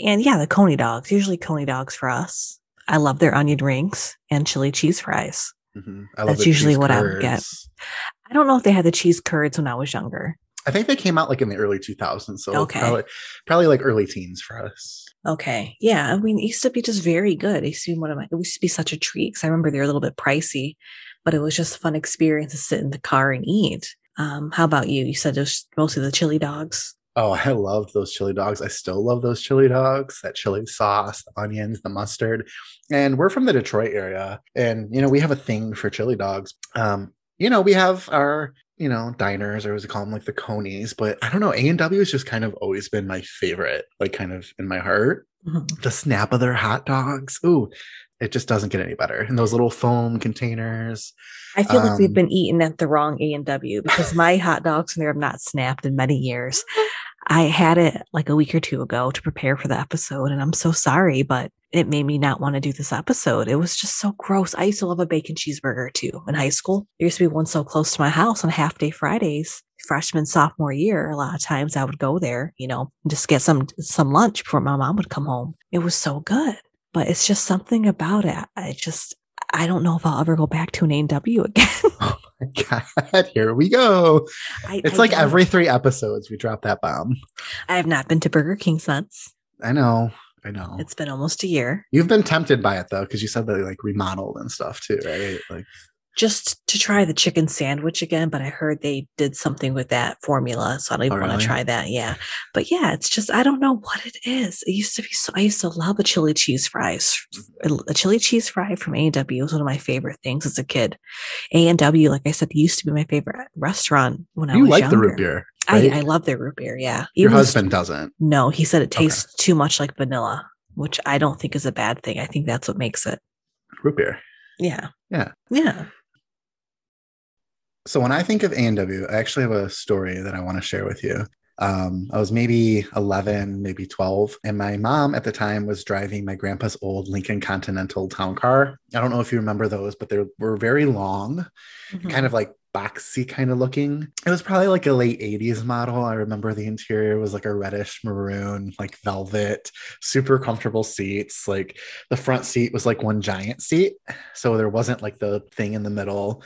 and 0.05 0.21
yeah, 0.23 0.37
the 0.37 0.47
coney 0.47 0.77
dogs. 0.77 1.11
Usually 1.13 1.37
coney 1.39 1.65
dogs 1.65 1.95
for 1.95 2.09
us. 2.11 2.59
I 2.89 2.99
love 2.99 3.19
their 3.19 3.35
onion 3.35 3.59
rings 3.63 4.17
and 4.31 4.47
chili 4.47 4.73
cheese 4.73 5.01
fries. 5.01 5.53
Mhm. 5.77 6.07
I 6.19 6.25
That's 6.25 6.47
usually 6.47 6.77
what 6.77 6.91
I 6.91 7.03
would 7.03 7.21
get. 7.21 7.43
I 8.29 8.35
don't 8.35 8.47
know 8.47 8.57
if 8.57 8.63
they 8.65 8.73
had 8.73 8.85
the 8.85 8.91
cheese 8.93 9.21
curds 9.21 9.59
when 9.59 9.67
I 9.67 9.75
was 9.75 9.93
younger. 9.93 10.37
I 10.67 10.71
think 10.71 10.87
they 10.87 10.97
came 10.97 11.17
out 11.19 11.29
like 11.29 11.41
in 11.41 11.49
the 11.49 11.57
early 11.57 11.79
2000s, 11.79 12.41
so 12.41 12.57
Okay. 12.63 12.81
probably 12.81 13.05
probably 13.47 13.67
like 13.67 13.81
early 13.83 14.07
teens 14.07 14.43
for 14.43 14.65
us. 14.65 15.05
Okay. 15.27 15.77
Yeah. 15.81 16.13
I 16.13 16.19
mean, 16.19 16.39
it 16.39 16.47
used 16.47 16.63
to 16.63 16.71
be 16.71 16.83
just 16.83 17.03
very 17.03 17.35
good. 17.35 17.65
It 17.65 17.69
used 17.69 17.85
to 17.85 17.93
be 17.95 17.99
one 17.99 18.11
of 18.11 18.17
my, 18.19 18.25
it 18.25 18.31
used 18.33 18.55
to 18.55 18.61
be 18.61 18.69
such 18.69 18.93
a 18.93 18.99
treat 18.99 19.33
because 19.33 19.45
I 19.45 19.49
remember 19.49 19.71
they 19.71 19.79
were 19.79 19.85
a 19.85 19.87
little 19.87 20.01
bit 20.01 20.17
pricey, 20.17 20.77
but 21.25 21.35
it 21.35 21.41
was 21.41 21.57
just 21.57 21.77
a 21.77 21.79
fun 21.81 21.97
experience 21.97 22.53
to 22.53 22.59
sit 22.59 22.81
in 22.81 22.91
the 22.91 22.99
car 22.99 23.33
and 23.33 23.45
eat. 23.47 23.95
Um, 24.19 24.51
how 24.53 24.65
about 24.65 24.89
you? 24.89 25.05
You 25.05 25.15
said 25.15 25.37
it 25.37 25.41
was 25.41 25.67
mostly 25.77 26.03
the 26.03 26.13
chili 26.13 26.39
dogs. 26.39 26.95
Oh, 27.17 27.33
I 27.33 27.53
loved 27.53 27.95
those 27.95 28.13
chili 28.13 28.35
dogs. 28.35 28.61
I 28.61 28.69
still 28.69 29.03
love 29.05 29.23
those 29.23 29.41
chili 29.41 29.69
dogs, 29.69 30.21
that 30.23 30.35
chili 30.35 30.67
sauce, 30.67 31.25
the 31.25 31.33
onions, 31.41 31.81
the 31.81 31.89
mustard. 31.89 32.47
And 32.91 33.17
we're 33.19 33.31
from 33.31 33.47
the 33.47 33.55
Detroit 33.55 33.93
area. 33.95 34.41
And, 34.55 34.95
you 34.95 35.01
know, 35.01 35.09
we 35.09 35.21
have 35.21 35.31
a 35.31 35.37
thing 35.37 35.75
for 35.75 35.89
chili 35.91 36.15
dogs. 36.15 36.55
Um, 36.75 37.13
you 37.39 37.49
know, 37.51 37.63
we 37.63 37.73
have 37.73 38.09
our, 38.13 38.53
you 38.77 38.89
know, 38.89 39.15
diners 39.19 39.65
or 39.67 39.75
as 39.75 39.83
we 39.85 39.89
call 39.89 40.03
them, 40.05 40.13
like 40.13 40.25
the 40.25 40.33
conies. 40.33 40.93
But 40.95 41.19
I 41.23 41.31
don't 41.31 41.41
know, 41.41 41.55
A&W 41.55 41.99
has 41.99 42.11
just 42.11 42.27
kind 42.27 42.45
of 42.45 42.55
always 42.55 42.89
been 42.89 43.07
my 43.07 43.21
favorite, 43.23 43.87
like 44.01 44.13
kind 44.13 44.33
of 44.33 44.53
in 44.59 44.69
my 44.69 44.79
heart. 44.79 45.27
Mhm. 45.47 45.83
The 45.83 45.91
snap 45.91 46.33
of 46.33 46.41
their 46.41 46.55
hot 46.55 46.87
dogs. 46.87 47.39
Ooh, 47.45 47.69
it 48.21 48.33
just 48.33 48.49
doesn't 48.49 48.71
get 48.71 48.81
any 48.81 48.95
better. 48.95 49.19
And 49.21 49.39
those 49.39 49.53
little 49.53 49.71
foam 49.71 50.19
containers. 50.19 51.13
I 51.57 51.63
feel 51.63 51.81
like 51.81 51.99
we've 51.99 52.09
Um, 52.09 52.15
been 52.15 52.31
eating 52.33 52.61
at 52.63 52.79
the 52.79 52.87
wrong 52.87 53.17
A 53.23 53.33
and 53.33 53.45
W 53.47 53.81
because 53.83 54.15
my 54.15 54.37
hot 54.37 54.63
dogs 54.63 54.97
in 54.97 55.01
there 55.01 55.09
have 55.11 55.17
not 55.17 55.41
snapped 55.41 55.87
in 55.87 55.97
many 55.97 56.17
years. 56.19 56.63
I 57.27 57.43
had 57.43 57.77
it 57.77 58.03
like 58.13 58.29
a 58.29 58.37
week 58.37 58.55
or 58.55 58.61
two 58.61 58.83
ago 58.83 59.11
to 59.11 59.23
prepare 59.23 59.57
for 59.57 59.69
the 59.69 59.79
episode, 59.79 60.31
and 60.31 60.41
I'm 60.41 60.53
so 60.53 60.73
sorry, 60.73 61.23
but 61.23 61.51
it 61.73 61.89
made 61.89 62.05
me 62.05 62.19
not 62.19 62.41
want 62.41 62.55
to 62.55 62.61
do 62.61 62.73
this 62.73 62.93
episode. 62.93 63.49
It 63.49 63.57
was 63.57 63.77
just 63.77 63.99
so 63.99 64.13
gross. 64.13 64.55
I 64.55 64.65
used 64.65 64.79
to 64.79 64.87
love 64.87 65.01
a 65.01 65.07
bacon 65.07 65.35
cheeseburger 65.35 65.93
too 65.93 66.23
in 66.29 66.35
high 66.35 66.51
school. 66.51 66.87
There 66.99 67.07
used 67.07 67.19
to 67.19 67.25
be 67.25 67.35
one 67.35 67.47
so 67.47 67.65
close 67.65 67.95
to 67.95 68.01
my 68.01 68.09
house 68.09 68.45
on 68.45 68.51
half 68.51 68.79
day 68.79 68.91
Fridays, 68.91 69.63
freshman, 69.87 70.27
sophomore 70.27 70.73
year. 70.73 71.11
A 71.11 71.17
lot 71.17 71.35
of 71.35 71.41
times 71.41 71.77
I 71.77 71.85
would 71.85 71.99
go 71.99 72.19
there, 72.19 72.55
you 72.59 72.69
know, 72.69 72.93
and 73.05 73.11
just 73.11 73.29
get 73.29 73.43
some 73.43 73.67
some 73.81 74.13
lunch 74.13 74.45
before 74.45 74.61
my 74.61 74.77
mom 74.77 74.97
would 74.97 75.11
come 75.11 75.27
home. 75.27 75.55
It 75.73 75.81
was 75.81 75.97
so 75.97 76.21
good, 76.21 76.57
but 76.93 77.09
it's 77.09 77.27
just 77.27 77.45
something 77.45 77.87
about 77.87 78.25
it. 78.25 78.45
I 78.57 78.75
just 78.77 79.17
I 79.57 79.67
don't 79.67 79.83
know 79.83 79.97
if 79.97 80.05
I'll 80.07 80.21
ever 80.21 80.37
go 80.37 80.47
back 80.47 80.71
to 80.73 80.85
an 80.85 80.93
A&W 80.93 81.43
again. 81.45 81.69
Oh 81.99 82.19
my 82.41 82.63
God, 83.11 83.27
here 83.33 83.55
we 83.55 83.71
go. 83.71 84.29
I, 84.69 84.83
It's 84.85 84.97
I 84.97 84.99
like 84.99 85.13
don't- 85.13 85.21
every 85.21 85.47
three 85.47 85.69
episodes 85.69 86.31
we 86.31 86.37
drop 86.37 86.61
that 86.63 86.83
bomb. 86.83 87.17
I 87.67 87.77
have 87.79 87.87
not 87.87 88.09
been 88.09 88.21
to 88.21 88.29
Burger 88.29 88.57
King 88.57 88.79
since. 88.79 89.33
I 89.63 89.73
know. 89.73 90.11
I 90.45 90.51
know. 90.51 90.77
It's 90.79 90.93
been 90.93 91.09
almost 91.09 91.43
a 91.45 91.47
year. 91.47 91.87
You've 91.93 92.09
been 92.09 92.23
tempted 92.23 92.63
by 92.63 92.79
it 92.79 92.89
though, 92.91 93.01
because 93.05 93.23
you 93.23 93.29
said 93.29 93.47
they 93.47 93.55
like 93.63 93.83
remodeled 93.83 94.37
and 94.37 94.53
stuff 94.53 94.83
too, 94.83 94.99
right? 95.07 95.39
Like 95.49 95.65
Just 96.17 96.67
to 96.69 96.79
try 96.79 97.05
the 97.05 97.13
chicken 97.13 97.47
sandwich 97.47 98.01
again, 98.01 98.31
but 98.31 98.41
I 98.41 98.49
heard 98.49 98.81
they 98.81 99.07
did 99.19 99.37
something 99.37 99.75
with 99.75 99.91
that 99.91 100.17
formula, 100.23 100.79
so 100.81 100.95
I 100.95 100.97
don't 100.97 101.07
even 101.07 101.19
Oh, 101.19 101.21
want 101.21 101.31
really? 101.33 101.43
to 101.43 101.47
try 101.47 101.63
that. 101.63 101.91
Yeah, 101.91 102.15
but 102.55 102.71
yeah, 102.71 102.93
it's 102.95 103.11
just 103.11 103.31
I 103.31 103.43
don't 103.43 103.61
know 103.61 103.77
what 103.77 104.05
it 104.07 104.17
is. 104.25 104.63
It 104.67 104.73
used 104.73 104.97
to 104.97 105.03
be 105.03 105.09
so. 105.13 105.33
I 105.37 105.41
used 105.41 105.61
to 105.61 105.69
love 105.69 105.99
a 105.99 106.03
chili 106.03 106.33
cheese 106.33 106.67
fries. 106.67 107.15
Mm-hmm. 107.65 107.91
A 107.91 107.95
chili 107.95 108.19
cheese 108.19 108.49
fry 108.49 108.75
from 108.77 108.95
A 108.95 109.05
and 109.05 109.13
W 109.13 109.43
was 109.43 109.53
one 109.53 109.61
of 109.61 109.67
my 109.67 109.77
favorite 109.77 110.19
things 110.23 110.47
as 110.47 110.57
a 110.59 110.65
kid. 110.65 110.97
A 111.53 111.69
and 111.69 111.79
W, 111.79 112.09
like 112.11 112.23
I 112.27 112.31
said, 112.31 112.49
used 112.53 112.79
to 112.79 112.87
be 112.87 112.93
my 112.93 113.05
favorite 113.05 113.49
restaurant 113.55 114.23
when 114.33 114.49
I 114.49 114.57
was 114.57 114.71
like 114.71 114.81
younger. 114.81 114.97
the 114.97 115.03
root 115.03 115.17
beer. 115.19 115.47
I, 115.69 115.81
right? 115.83 115.93
I 115.95 116.01
love 116.01 116.25
their 116.25 116.39
root 116.39 116.57
beer. 116.57 116.79
Yeah, 116.79 117.07
Your 117.15 117.29
Even 117.31 117.41
s- 117.41 117.47
husband 117.49 117.71
doesn't. 117.71 118.15
No, 118.21 118.49
he 118.49 118.65
said 118.65 118.81
it 118.81 118.95
Okay. 118.97 119.05
tastes 119.05 119.35
too 119.35 119.55
much 119.55 119.81
like 119.81 119.97
vanilla, 119.99 120.49
which 120.77 120.99
I 121.05 121.19
don't 121.19 121.39
think 121.39 121.55
is 121.55 121.67
a 121.67 121.73
bad 121.73 122.03
thing. 122.03 122.19
I 122.21 122.25
think 122.27 122.47
that's 122.47 122.69
what 122.69 122.79
makes 122.79 123.05
it. 123.05 123.19
Root 123.85 123.97
beer. 123.99 124.19
Yeah. 124.59 124.89
Yeah. 125.11 125.33
Yeah. 125.51 125.85
So 127.87 128.01
when 128.01 128.13
I 128.13 128.23
think 128.23 128.43
of 128.43 128.53
A&W, 128.53 129.07
I 129.09 129.15
actually 129.15 129.43
have 129.43 129.53
a 129.53 129.71
story 129.71 130.19
that 130.19 130.35
I 130.35 130.41
want 130.41 130.59
to 130.59 130.63
share 130.63 130.85
with 130.85 131.05
you. 131.05 131.25
Um, 131.59 132.11
I 132.13 132.19
was 132.19 132.33
maybe 132.33 132.85
11, 132.97 133.63
maybe 133.63 133.87
12, 133.87 134.37
and 134.45 134.59
my 134.59 134.77
mom 134.77 135.15
at 135.15 135.25
the 135.25 135.33
time 135.33 135.65
was 135.65 135.85
driving 135.85 136.25
my 136.25 136.35
grandpa's 136.35 136.77
old 136.83 137.09
Lincoln 137.09 137.41
Continental 137.41 138.09
town 138.09 138.35
car. 138.35 138.79
I 138.95 139.01
don't 139.01 139.11
know 139.11 139.21
if 139.21 139.33
you 139.33 139.39
remember 139.39 139.67
those, 139.69 139.95
but 139.95 140.09
they 140.11 140.23
were 140.39 140.57
very 140.59 140.85
long, 140.85 141.47
Mhm. 141.93 142.11
kind 142.11 142.27
of 142.27 142.35
like 142.35 142.53
boxy 142.77 143.27
kind 143.27 143.51
of 143.51 143.57
looking. 143.57 144.07
It 144.27 144.31
was 144.31 144.43
probably 144.43 144.69
like 144.69 144.87
a 144.87 144.93
late 144.93 145.21
80s 145.21 145.65
model. 145.65 146.05
I 146.05 146.15
remember 146.15 146.53
the 146.53 146.67
interior 146.67 147.19
was 147.19 147.33
like 147.33 147.47
a 147.47 147.55
reddish 147.55 148.01
maroon, 148.05 148.75
like 148.79 148.99
velvet, 148.99 149.73
super 150.03 150.39
comfortable 150.39 150.85
seats. 150.85 151.49
Like 151.49 151.79
the 152.11 152.19
front 152.19 152.45
seat 152.45 152.75
was 152.75 152.85
like 152.85 153.03
one 153.03 153.23
giant 153.23 153.63
seat. 153.63 153.95
So 154.35 154.59
there 154.59 154.69
wasn't 154.69 155.01
like 155.01 155.19
the 155.19 155.41
thing 155.53 155.73
in 155.73 155.85
the 155.85 155.91
middle. 155.91 156.43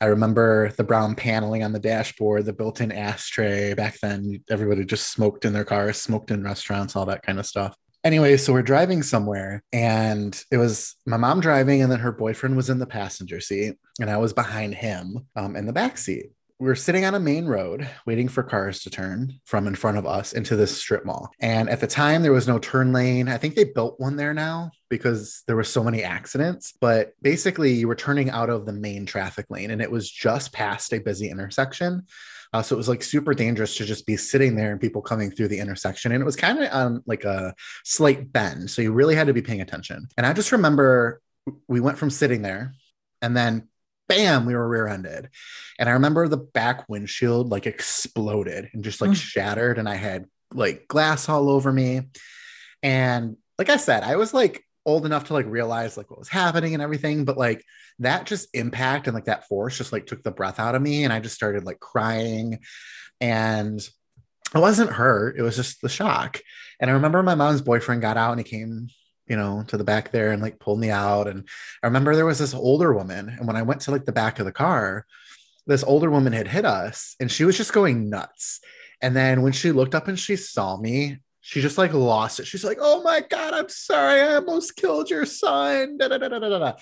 I 0.00 0.06
remember 0.06 0.70
the 0.70 0.84
brown 0.84 1.16
paneling 1.16 1.62
on 1.62 1.72
the 1.72 1.78
dashboard, 1.78 2.46
the 2.46 2.54
built 2.54 2.80
in 2.80 2.90
ashtray. 2.90 3.74
Back 3.74 4.00
then, 4.00 4.42
everybody 4.50 4.86
just 4.86 5.12
smoked 5.12 5.44
in 5.44 5.52
their 5.52 5.64
cars, 5.64 6.00
smoked 6.00 6.30
in 6.30 6.42
restaurants, 6.42 6.96
all 6.96 7.06
that 7.06 7.22
kind 7.22 7.38
of 7.38 7.44
stuff. 7.44 7.76
Anyway, 8.04 8.36
so 8.36 8.52
we're 8.52 8.62
driving 8.62 9.02
somewhere, 9.02 9.62
and 9.72 10.44
it 10.50 10.58
was 10.58 10.94
my 11.06 11.16
mom 11.16 11.40
driving, 11.40 11.80
and 11.80 11.90
then 11.90 12.00
her 12.00 12.12
boyfriend 12.12 12.54
was 12.54 12.68
in 12.68 12.78
the 12.78 12.86
passenger 12.86 13.40
seat, 13.40 13.76
and 13.98 14.10
I 14.10 14.18
was 14.18 14.34
behind 14.34 14.74
him 14.74 15.26
um, 15.36 15.56
in 15.56 15.64
the 15.64 15.72
back 15.72 15.96
seat. 15.96 16.26
we 16.58 16.66
were 16.66 16.74
sitting 16.76 17.04
on 17.04 17.14
a 17.14 17.20
main 17.20 17.46
road 17.46 17.88
waiting 18.06 18.28
for 18.28 18.42
cars 18.42 18.82
to 18.82 18.90
turn 18.90 19.32
from 19.44 19.66
in 19.66 19.74
front 19.74 19.96
of 19.96 20.06
us 20.06 20.34
into 20.34 20.54
this 20.54 20.76
strip 20.76 21.04
mall. 21.04 21.30
And 21.40 21.68
at 21.68 21.80
the 21.80 21.86
time, 21.86 22.22
there 22.22 22.32
was 22.32 22.46
no 22.46 22.58
turn 22.58 22.92
lane. 22.92 23.28
I 23.28 23.38
think 23.38 23.54
they 23.54 23.64
built 23.64 23.98
one 23.98 24.16
there 24.16 24.34
now 24.34 24.70
because 24.88 25.42
there 25.46 25.56
were 25.56 25.64
so 25.64 25.82
many 25.82 26.04
accidents. 26.04 26.74
But 26.80 27.14
basically, 27.22 27.72
you 27.72 27.88
were 27.88 27.96
turning 27.96 28.30
out 28.30 28.50
of 28.50 28.66
the 28.66 28.72
main 28.72 29.04
traffic 29.04 29.46
lane 29.50 29.70
and 29.70 29.82
it 29.82 29.90
was 29.90 30.08
just 30.08 30.52
past 30.52 30.92
a 30.92 31.00
busy 31.00 31.28
intersection. 31.28 32.06
Uh, 32.54 32.62
so 32.62 32.76
it 32.76 32.78
was 32.78 32.88
like 32.88 33.02
super 33.02 33.34
dangerous 33.34 33.76
to 33.76 33.84
just 33.84 34.06
be 34.06 34.16
sitting 34.16 34.54
there 34.54 34.70
and 34.70 34.80
people 34.80 35.02
coming 35.02 35.28
through 35.28 35.48
the 35.48 35.58
intersection. 35.58 36.12
And 36.12 36.22
it 36.22 36.24
was 36.24 36.36
kind 36.36 36.62
of 36.62 36.72
on 36.72 37.02
like 37.04 37.24
a 37.24 37.52
slight 37.82 38.32
bend. 38.32 38.70
So 38.70 38.80
you 38.80 38.92
really 38.92 39.16
had 39.16 39.26
to 39.26 39.32
be 39.32 39.42
paying 39.42 39.60
attention. 39.60 40.06
And 40.16 40.24
I 40.24 40.32
just 40.32 40.52
remember 40.52 41.20
we 41.66 41.80
went 41.80 41.98
from 41.98 42.10
sitting 42.10 42.42
there 42.42 42.72
and 43.20 43.36
then 43.36 43.68
bam, 44.08 44.46
we 44.46 44.54
were 44.54 44.68
rear 44.68 44.86
ended. 44.86 45.30
And 45.80 45.88
I 45.88 45.92
remember 45.92 46.28
the 46.28 46.36
back 46.36 46.88
windshield 46.88 47.50
like 47.50 47.66
exploded 47.66 48.70
and 48.72 48.84
just 48.84 49.00
like 49.00 49.10
mm. 49.10 49.16
shattered. 49.16 49.78
And 49.78 49.88
I 49.88 49.96
had 49.96 50.26
like 50.52 50.86
glass 50.86 51.28
all 51.28 51.50
over 51.50 51.72
me. 51.72 52.02
And 52.84 53.36
like 53.58 53.68
I 53.68 53.78
said, 53.78 54.04
I 54.04 54.14
was 54.14 54.32
like 54.32 54.63
old 54.86 55.06
enough 55.06 55.24
to 55.24 55.32
like 55.32 55.46
realize 55.46 55.96
like 55.96 56.10
what 56.10 56.18
was 56.18 56.28
happening 56.28 56.74
and 56.74 56.82
everything. 56.82 57.24
But 57.24 57.38
like 57.38 57.64
that 58.00 58.26
just 58.26 58.48
impact 58.54 59.06
and 59.06 59.14
like 59.14 59.26
that 59.26 59.48
force 59.48 59.78
just 59.78 59.92
like 59.92 60.06
took 60.06 60.22
the 60.22 60.30
breath 60.30 60.58
out 60.58 60.74
of 60.74 60.82
me. 60.82 61.04
And 61.04 61.12
I 61.12 61.20
just 61.20 61.34
started 61.34 61.64
like 61.64 61.80
crying. 61.80 62.60
And 63.20 63.80
it 64.54 64.58
wasn't 64.58 64.90
hurt, 64.90 65.38
it 65.38 65.42
was 65.42 65.56
just 65.56 65.80
the 65.80 65.88
shock. 65.88 66.40
And 66.80 66.90
I 66.90 66.94
remember 66.94 67.22
my 67.22 67.34
mom's 67.34 67.62
boyfriend 67.62 68.02
got 68.02 68.16
out 68.16 68.32
and 68.32 68.40
he 68.40 68.44
came 68.44 68.88
you 69.26 69.36
know, 69.36 69.64
to 69.68 69.76
the 69.76 69.84
back 69.84 70.10
there 70.10 70.32
and 70.32 70.42
like 70.42 70.58
pulled 70.58 70.78
me 70.78 70.90
out. 70.90 71.28
And 71.28 71.48
I 71.82 71.86
remember 71.86 72.14
there 72.14 72.26
was 72.26 72.38
this 72.38 72.54
older 72.54 72.92
woman. 72.92 73.28
And 73.28 73.46
when 73.46 73.56
I 73.56 73.62
went 73.62 73.80
to 73.82 73.90
like 73.90 74.04
the 74.04 74.12
back 74.12 74.38
of 74.38 74.46
the 74.46 74.52
car, 74.52 75.06
this 75.66 75.84
older 75.84 76.10
woman 76.10 76.32
had 76.32 76.48
hit 76.48 76.64
us 76.64 77.16
and 77.20 77.30
she 77.30 77.44
was 77.44 77.56
just 77.56 77.72
going 77.72 78.10
nuts. 78.10 78.60
And 79.00 79.16
then 79.16 79.42
when 79.42 79.52
she 79.52 79.72
looked 79.72 79.94
up 79.94 80.08
and 80.08 80.18
she 80.18 80.36
saw 80.36 80.76
me, 80.76 81.18
she 81.46 81.60
just 81.60 81.76
like 81.76 81.92
lost 81.92 82.40
it. 82.40 82.46
She's 82.46 82.64
like, 82.64 82.78
oh 82.80 83.02
my 83.02 83.20
God, 83.20 83.52
I'm 83.52 83.68
sorry. 83.68 84.22
I 84.22 84.36
almost 84.36 84.76
killed 84.76 85.10
your 85.10 85.26
son. 85.26 85.98
Da, 85.98 86.08
da, 86.08 86.16
da. 86.16 86.72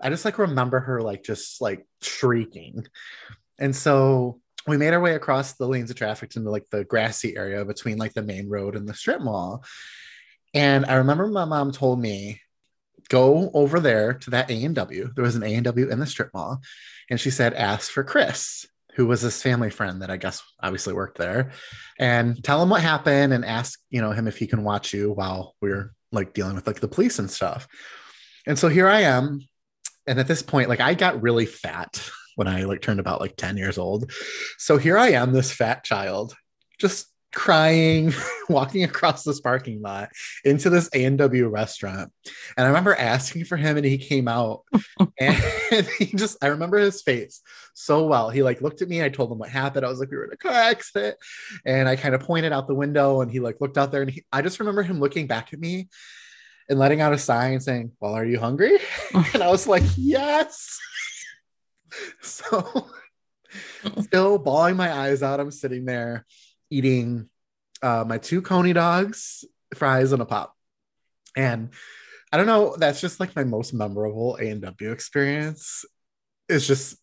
I 0.00 0.10
just 0.10 0.24
like 0.24 0.38
remember 0.38 0.80
her 0.80 1.00
like 1.00 1.22
just 1.22 1.60
like 1.60 1.86
shrieking. 2.00 2.84
And 3.60 3.76
so 3.76 4.40
we 4.66 4.76
made 4.76 4.92
our 4.92 5.00
way 5.00 5.14
across 5.14 5.52
the 5.52 5.68
lanes 5.68 5.88
of 5.88 5.96
traffic 5.96 6.34
into 6.34 6.50
like 6.50 6.68
the 6.70 6.82
grassy 6.82 7.36
area 7.36 7.64
between 7.64 7.96
like 7.96 8.12
the 8.12 8.24
main 8.24 8.48
road 8.48 8.74
and 8.74 8.88
the 8.88 8.94
strip 8.94 9.20
mall. 9.20 9.64
And 10.52 10.84
I 10.84 10.94
remember 10.94 11.28
my 11.28 11.44
mom 11.44 11.70
told 11.70 12.00
me, 12.00 12.40
go 13.08 13.52
over 13.54 13.78
there 13.78 14.14
to 14.14 14.30
that 14.30 14.50
A&W. 14.50 15.12
There 15.14 15.24
was 15.24 15.36
an 15.36 15.44
A&W 15.44 15.88
in 15.88 16.00
the 16.00 16.06
strip 16.06 16.30
mall. 16.34 16.60
And 17.08 17.20
she 17.20 17.30
said, 17.30 17.54
ask 17.54 17.88
for 17.88 18.02
Chris, 18.02 18.66
who 18.94 19.06
was 19.06 19.22
this 19.22 19.42
family 19.42 19.70
friend 19.70 20.02
that 20.02 20.10
I 20.10 20.16
guess 20.16 20.42
obviously 20.62 20.92
worked 20.92 21.18
there. 21.18 21.52
And 21.98 22.42
tell 22.42 22.62
him 22.62 22.68
what 22.68 22.82
happened 22.82 23.32
and 23.32 23.44
ask, 23.44 23.80
you 23.90 24.00
know, 24.00 24.12
him 24.12 24.28
if 24.28 24.36
he 24.36 24.46
can 24.46 24.64
watch 24.64 24.92
you 24.92 25.12
while 25.12 25.54
we 25.60 25.70
are 25.70 25.94
like 26.10 26.34
dealing 26.34 26.54
with 26.54 26.66
like 26.66 26.80
the 26.80 26.88
police 26.88 27.18
and 27.18 27.30
stuff. 27.30 27.66
And 28.46 28.58
so 28.58 28.68
here 28.68 28.88
I 28.88 29.00
am. 29.00 29.40
And 30.06 30.18
at 30.18 30.28
this 30.28 30.42
point, 30.42 30.68
like 30.68 30.80
I 30.80 30.94
got 30.94 31.22
really 31.22 31.46
fat 31.46 32.02
when 32.36 32.48
I 32.48 32.64
like 32.64 32.82
turned 32.82 33.00
about 33.00 33.20
like 33.20 33.36
10 33.36 33.56
years 33.56 33.78
old. 33.78 34.10
So 34.58 34.76
here 34.76 34.98
I 34.98 35.12
am, 35.12 35.32
this 35.32 35.52
fat 35.52 35.84
child, 35.84 36.34
just 36.78 37.11
crying, 37.32 38.12
walking 38.48 38.84
across 38.84 39.24
this 39.24 39.40
parking 39.40 39.80
lot 39.80 40.10
into 40.44 40.70
this 40.70 40.88
A&W 40.94 41.48
restaurant. 41.48 42.12
And 42.56 42.64
I 42.64 42.68
remember 42.68 42.94
asking 42.94 43.44
for 43.44 43.56
him 43.56 43.76
and 43.76 43.86
he 43.86 43.98
came 43.98 44.28
out 44.28 44.62
and 45.18 45.36
he 45.98 46.06
just, 46.06 46.36
I 46.42 46.48
remember 46.48 46.78
his 46.78 47.02
face 47.02 47.40
so 47.74 48.06
well. 48.06 48.30
He 48.30 48.42
like 48.42 48.60
looked 48.60 48.82
at 48.82 48.88
me. 48.88 49.02
I 49.02 49.08
told 49.08 49.32
him 49.32 49.38
what 49.38 49.48
happened. 49.48 49.84
I 49.84 49.88
was 49.88 49.98
like, 49.98 50.10
we 50.10 50.16
were 50.16 50.24
in 50.24 50.32
a 50.32 50.36
car 50.36 50.52
accident. 50.52 51.16
And 51.64 51.88
I 51.88 51.96
kind 51.96 52.14
of 52.14 52.20
pointed 52.20 52.52
out 52.52 52.68
the 52.68 52.74
window 52.74 53.20
and 53.20 53.30
he 53.30 53.40
like 53.40 53.60
looked 53.60 53.78
out 53.78 53.90
there 53.90 54.02
and 54.02 54.10
he, 54.10 54.24
I 54.32 54.42
just 54.42 54.60
remember 54.60 54.82
him 54.82 55.00
looking 55.00 55.26
back 55.26 55.52
at 55.52 55.60
me 55.60 55.88
and 56.68 56.78
letting 56.78 57.00
out 57.00 57.12
a 57.12 57.18
sigh 57.18 57.48
and 57.48 57.62
saying, 57.62 57.92
well, 58.00 58.14
are 58.14 58.24
you 58.24 58.38
hungry? 58.38 58.78
and 59.34 59.42
I 59.42 59.48
was 59.48 59.66
like, 59.66 59.82
yes. 59.96 60.78
so 62.20 62.86
still 64.00 64.38
bawling 64.38 64.76
my 64.76 64.92
eyes 64.92 65.22
out. 65.22 65.40
I'm 65.40 65.50
sitting 65.50 65.84
there 65.84 66.24
eating 66.72 67.28
uh, 67.82 68.04
my 68.06 68.18
two 68.18 68.42
coney 68.42 68.72
dogs, 68.72 69.44
fries, 69.74 70.12
and 70.12 70.22
a 70.22 70.24
pop. 70.24 70.56
And 71.36 71.70
I 72.32 72.36
don't 72.36 72.46
know, 72.46 72.76
that's 72.76 73.00
just 73.00 73.20
like 73.20 73.36
my 73.36 73.44
most 73.44 73.74
memorable 73.74 74.38
A 74.40 74.48
and 74.48 74.62
W 74.62 74.90
experience. 74.90 75.84
Is 76.48 76.66
just 76.66 76.96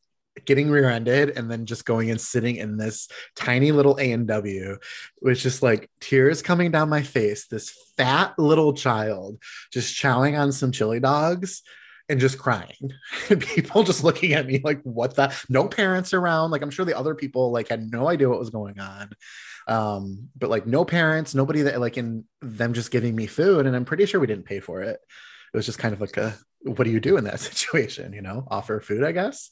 getting 0.45 0.69
rear-ended 0.69 1.31
and 1.35 1.49
then 1.49 1.65
just 1.65 1.85
going 1.85 2.09
and 2.11 2.21
sitting 2.21 2.55
in 2.55 2.77
this 2.77 3.09
tiny 3.35 3.71
little 3.71 3.97
A 3.99 4.11
and 4.11 4.27
W, 4.27 4.77
with 5.21 5.39
just 5.39 5.61
like 5.61 5.89
tears 5.99 6.41
coming 6.41 6.71
down 6.71 6.89
my 6.89 7.01
face. 7.01 7.47
This 7.47 7.75
fat 7.97 8.37
little 8.37 8.73
child 8.73 9.41
just 9.71 9.95
chowing 9.95 10.39
on 10.39 10.51
some 10.51 10.71
chili 10.71 10.99
dogs 10.99 11.61
and 12.09 12.19
just 12.19 12.39
crying 12.39 12.91
people 13.39 13.83
just 13.83 14.03
looking 14.03 14.33
at 14.33 14.47
me 14.47 14.59
like 14.63 14.81
what 14.81 15.15
the 15.15 15.33
no 15.47 15.67
parents 15.67 16.13
around 16.13 16.49
like 16.49 16.61
i'm 16.61 16.71
sure 16.71 16.83
the 16.83 16.97
other 16.97 17.13
people 17.13 17.51
like 17.51 17.69
had 17.69 17.91
no 17.91 18.09
idea 18.09 18.27
what 18.27 18.39
was 18.39 18.49
going 18.49 18.79
on 18.79 19.09
um 19.69 20.29
but 20.35 20.49
like 20.49 20.65
no 20.65 20.83
parents 20.83 21.35
nobody 21.35 21.61
that 21.61 21.79
like 21.79 21.97
in 21.97 22.25
them 22.41 22.73
just 22.73 22.91
giving 22.91 23.15
me 23.15 23.27
food 23.27 23.65
and 23.65 23.75
i'm 23.75 23.85
pretty 23.85 24.05
sure 24.05 24.19
we 24.19 24.27
didn't 24.27 24.45
pay 24.45 24.59
for 24.59 24.81
it. 24.81 24.99
It 25.51 25.57
was 25.57 25.65
just 25.65 25.79
kind 25.79 25.93
of 25.93 26.01
like 26.01 26.17
a 26.17 26.35
what 26.63 26.83
do 26.83 26.91
you 26.91 26.99
do 26.99 27.17
in 27.17 27.23
that 27.23 27.39
situation 27.49 28.13
you 28.13 28.21
know? 28.21 28.45
Offer 28.49 28.81
food 28.81 29.03
i 29.03 29.11
guess. 29.11 29.49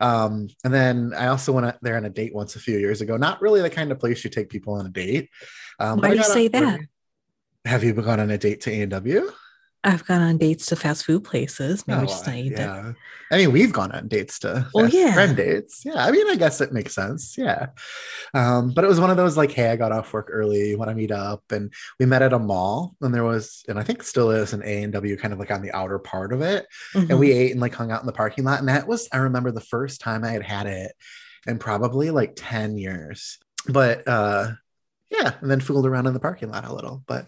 Um 0.00 0.48
and 0.64 0.72
then 0.72 1.12
i 1.16 1.28
also 1.28 1.52
went 1.52 1.76
there 1.82 1.96
on 1.96 2.04
a 2.04 2.10
date 2.10 2.34
once 2.34 2.56
a 2.56 2.60
few 2.60 2.78
years 2.78 3.00
ago. 3.00 3.16
Not 3.16 3.40
really 3.42 3.60
the 3.60 3.70
kind 3.70 3.92
of 3.92 4.00
place 4.00 4.24
you 4.24 4.30
take 4.30 4.48
people 4.48 4.74
on 4.74 4.86
a 4.86 4.90
date. 4.90 5.28
Um, 5.78 6.00
why 6.00 6.10
do 6.10 6.16
you 6.16 6.24
say 6.24 6.48
that? 6.48 6.80
Have 7.66 7.84
you 7.84 7.92
gone 7.92 8.20
on 8.20 8.30
a 8.30 8.38
date 8.38 8.62
to 8.62 8.70
a&w 8.70 9.30
I've 9.82 10.04
gone 10.04 10.20
on 10.20 10.36
dates 10.36 10.66
to 10.66 10.76
fast 10.76 11.06
food 11.06 11.24
places. 11.24 11.86
Maybe 11.86 12.02
oh, 12.02 12.06
just 12.06 12.26
not 12.26 12.36
eat 12.36 12.52
yeah. 12.52 12.92
I 13.30 13.36
mean, 13.38 13.52
we've 13.52 13.72
gone 13.72 13.92
on 13.92 14.08
dates 14.08 14.38
to 14.40 14.66
well, 14.74 14.88
yeah. 14.88 15.14
friend 15.14 15.34
dates. 15.34 15.84
Yeah. 15.84 16.04
I 16.04 16.10
mean, 16.10 16.28
I 16.28 16.36
guess 16.36 16.60
it 16.60 16.72
makes 16.72 16.94
sense. 16.94 17.38
Yeah. 17.38 17.68
Um, 18.34 18.72
but 18.74 18.84
it 18.84 18.88
was 18.88 19.00
one 19.00 19.10
of 19.10 19.16
those 19.16 19.38
like, 19.38 19.52
hey, 19.52 19.70
I 19.70 19.76
got 19.76 19.92
off 19.92 20.12
work 20.12 20.28
early, 20.30 20.74
want 20.76 20.90
to 20.90 20.94
meet 20.94 21.10
up. 21.10 21.44
And 21.50 21.72
we 21.98 22.04
met 22.04 22.20
at 22.20 22.34
a 22.34 22.38
mall 22.38 22.94
and 23.00 23.14
there 23.14 23.24
was, 23.24 23.64
and 23.68 23.78
I 23.78 23.82
think 23.82 24.02
still 24.02 24.30
is 24.30 24.52
an 24.52 24.62
A 24.64 24.82
and 24.82 24.92
W 24.92 25.16
kind 25.16 25.32
of 25.32 25.38
like 25.38 25.50
on 25.50 25.62
the 25.62 25.72
outer 25.72 25.98
part 25.98 26.34
of 26.34 26.42
it. 26.42 26.66
Mm-hmm. 26.94 27.10
And 27.10 27.18
we 27.18 27.32
ate 27.32 27.52
and 27.52 27.60
like 27.60 27.74
hung 27.74 27.90
out 27.90 28.00
in 28.00 28.06
the 28.06 28.12
parking 28.12 28.44
lot. 28.44 28.58
And 28.58 28.68
that 28.68 28.86
was, 28.86 29.08
I 29.12 29.18
remember 29.18 29.50
the 29.50 29.60
first 29.60 30.02
time 30.02 30.24
I 30.24 30.32
had 30.32 30.42
had 30.42 30.66
it 30.66 30.92
in 31.46 31.58
probably 31.58 32.10
like 32.10 32.34
10 32.36 32.76
years. 32.76 33.38
But 33.66 34.06
uh 34.06 34.52
yeah, 35.10 35.34
and 35.40 35.50
then 35.50 35.60
fooled 35.60 35.86
around 35.86 36.06
in 36.06 36.14
the 36.14 36.20
parking 36.20 36.50
lot 36.50 36.64
a 36.64 36.72
little. 36.72 37.02
But 37.06 37.26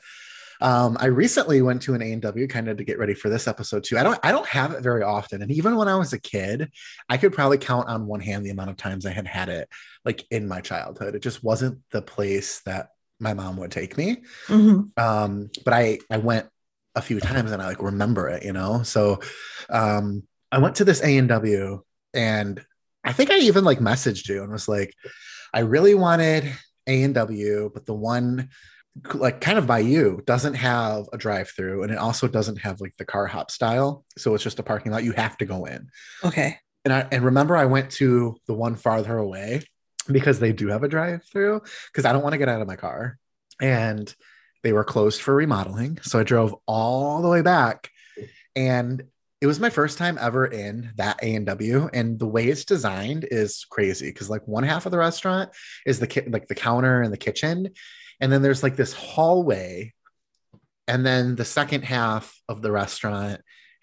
um, 0.63 0.97
I 1.01 1.07
recently 1.07 1.61
went 1.61 1.83
to 1.83 1.95
an 1.95 2.03
A&W 2.03 2.47
kind 2.47 2.69
of 2.69 2.77
to 2.77 2.85
get 2.85 2.99
ready 2.99 3.15
for 3.15 3.29
this 3.29 3.49
episode 3.49 3.83
too. 3.83 3.99
I 3.99 4.05
don't 4.05 4.19
I 4.23 4.31
don't 4.31 4.47
have 4.47 4.73
it 4.73 4.83
very 4.83 5.03
often, 5.03 5.43
and 5.43 5.51
even 5.51 5.77
when 5.77 5.89
I 5.89 5.97
was 5.97 6.13
a 6.13 6.21
kid, 6.21 6.71
I 7.09 7.17
could 7.17 7.33
probably 7.33 7.59
count 7.59 7.89
on 7.89 8.07
one 8.07 8.21
hand 8.21 8.47
the 8.47 8.51
amount 8.51 8.71
of 8.71 8.77
times 8.77 9.05
I 9.05 9.11
had 9.11 9.27
had 9.27 9.49
it 9.49 9.69
like 10.05 10.25
in 10.31 10.47
my 10.47 10.61
childhood. 10.61 11.17
It 11.17 11.23
just 11.23 11.43
wasn't 11.43 11.81
the 11.91 12.01
place 12.01 12.61
that 12.61 12.91
my 13.19 13.35
mom 13.35 13.57
would 13.57 13.73
take 13.73 13.97
me. 13.97 14.23
Mm-hmm. 14.47 15.03
Um, 15.03 15.51
but 15.65 15.75
I 15.75 15.99
I 16.09 16.19
went 16.19 16.49
a 16.95 17.03
few 17.03 17.19
times 17.19 17.51
and 17.51 17.61
I 17.61 17.67
like 17.67 17.83
remember 17.83 18.29
it, 18.29 18.45
you 18.45 18.53
know. 18.53 18.85
So 18.85 19.21
um, 19.69 20.23
I 20.53 20.59
went 20.59 20.77
to 20.77 20.85
this 20.85 21.03
A&W 21.03 21.83
and 22.15 22.65
I 23.03 23.13
think 23.13 23.31
I 23.31 23.39
even 23.39 23.65
like 23.65 23.79
messaged 23.81 24.29
you 24.29 24.43
and 24.43 24.53
was 24.53 24.69
like, 24.69 24.95
I 25.53 25.61
really 25.61 25.95
wanted 25.95 26.53
A&W, 26.87 27.71
but 27.73 27.87
the 27.87 27.95
one 27.95 28.51
like 29.15 29.41
kind 29.41 29.59
of 29.59 29.67
by 29.67 29.79
you 29.79 30.23
doesn't 30.27 30.55
have 30.55 31.07
a 31.13 31.19
drive 31.19 31.49
through 31.51 31.83
and 31.83 31.93
it 31.93 31.99
also 31.99 32.29
doesn't 32.29 32.57
have 32.57 32.81
like 32.81 32.95
the 32.99 33.05
car 33.05 33.27
hop 33.27 33.51
style 33.51 34.05
so 34.19 34.35
it's 34.35 34.45
just 34.45 34.59
a 34.59 34.63
parking 34.63 34.93
lot 34.93 35.05
you 35.05 35.13
have 35.13 35.37
to 35.39 35.47
go 35.47 35.65
in. 35.65 35.89
Okay. 36.25 36.59
And 36.85 36.93
i 36.93 37.07
and 37.11 37.25
remember 37.25 37.57
i 37.57 37.65
went 37.65 37.91
to 37.93 38.37
the 38.47 38.55
one 38.55 38.75
farther 38.75 39.17
away 39.17 39.63
because 40.11 40.41
they 40.41 40.53
do 40.53 40.69
have 40.69 40.83
a 40.83 40.89
drive 40.89 41.25
through 41.25 41.63
because 41.87 42.05
i 42.05 42.13
don't 42.13 42.23
want 42.23 42.33
to 42.33 42.39
get 42.39 42.49
out 42.49 42.61
of 42.61 42.69
my 42.69 42.77
car 42.77 43.19
and 43.61 44.13
they 44.63 44.73
were 44.73 44.85
closed 44.85 45.23
for 45.23 45.35
remodeling 45.35 45.99
so 46.03 46.19
i 46.19 46.23
drove 46.23 46.55
all 46.67 47.23
the 47.23 47.29
way 47.29 47.41
back 47.41 47.89
and 48.57 49.05
it 49.41 49.47
was 49.47 49.59
my 49.59 49.71
first 49.71 49.99
time 49.99 50.19
ever 50.21 50.47
in 50.47 50.93
that 50.97 51.19
A&W 51.21 51.91
and 51.93 52.17
the 52.17 52.29
way 52.29 52.47
it's 52.47 52.65
designed 52.65 53.27
is 53.29 53.67
crazy 53.69 54.07
because 54.07 54.31
like 54.31 54.47
one 54.47 54.63
half 54.63 54.87
of 54.87 54.93
the 54.93 54.99
restaurant 54.99 55.51
is 55.85 55.99
the 55.99 56.07
ki- 56.07 56.29
like 56.29 56.47
the 56.47 56.55
counter 56.55 57.03
and 57.03 57.13
the 57.13 57.17
kitchen 57.19 57.71
and 58.23 58.33
then 58.33 58.41
there's 58.41 58.63
like 58.63 58.77
this 58.77 58.95
hallway 58.95 59.93
and 60.89 61.05
then 61.05 61.35
the 61.35 61.45
second 61.45 61.83
half 61.83 62.41
of 62.49 62.63
the 62.63 62.73
restaurant 62.73 63.41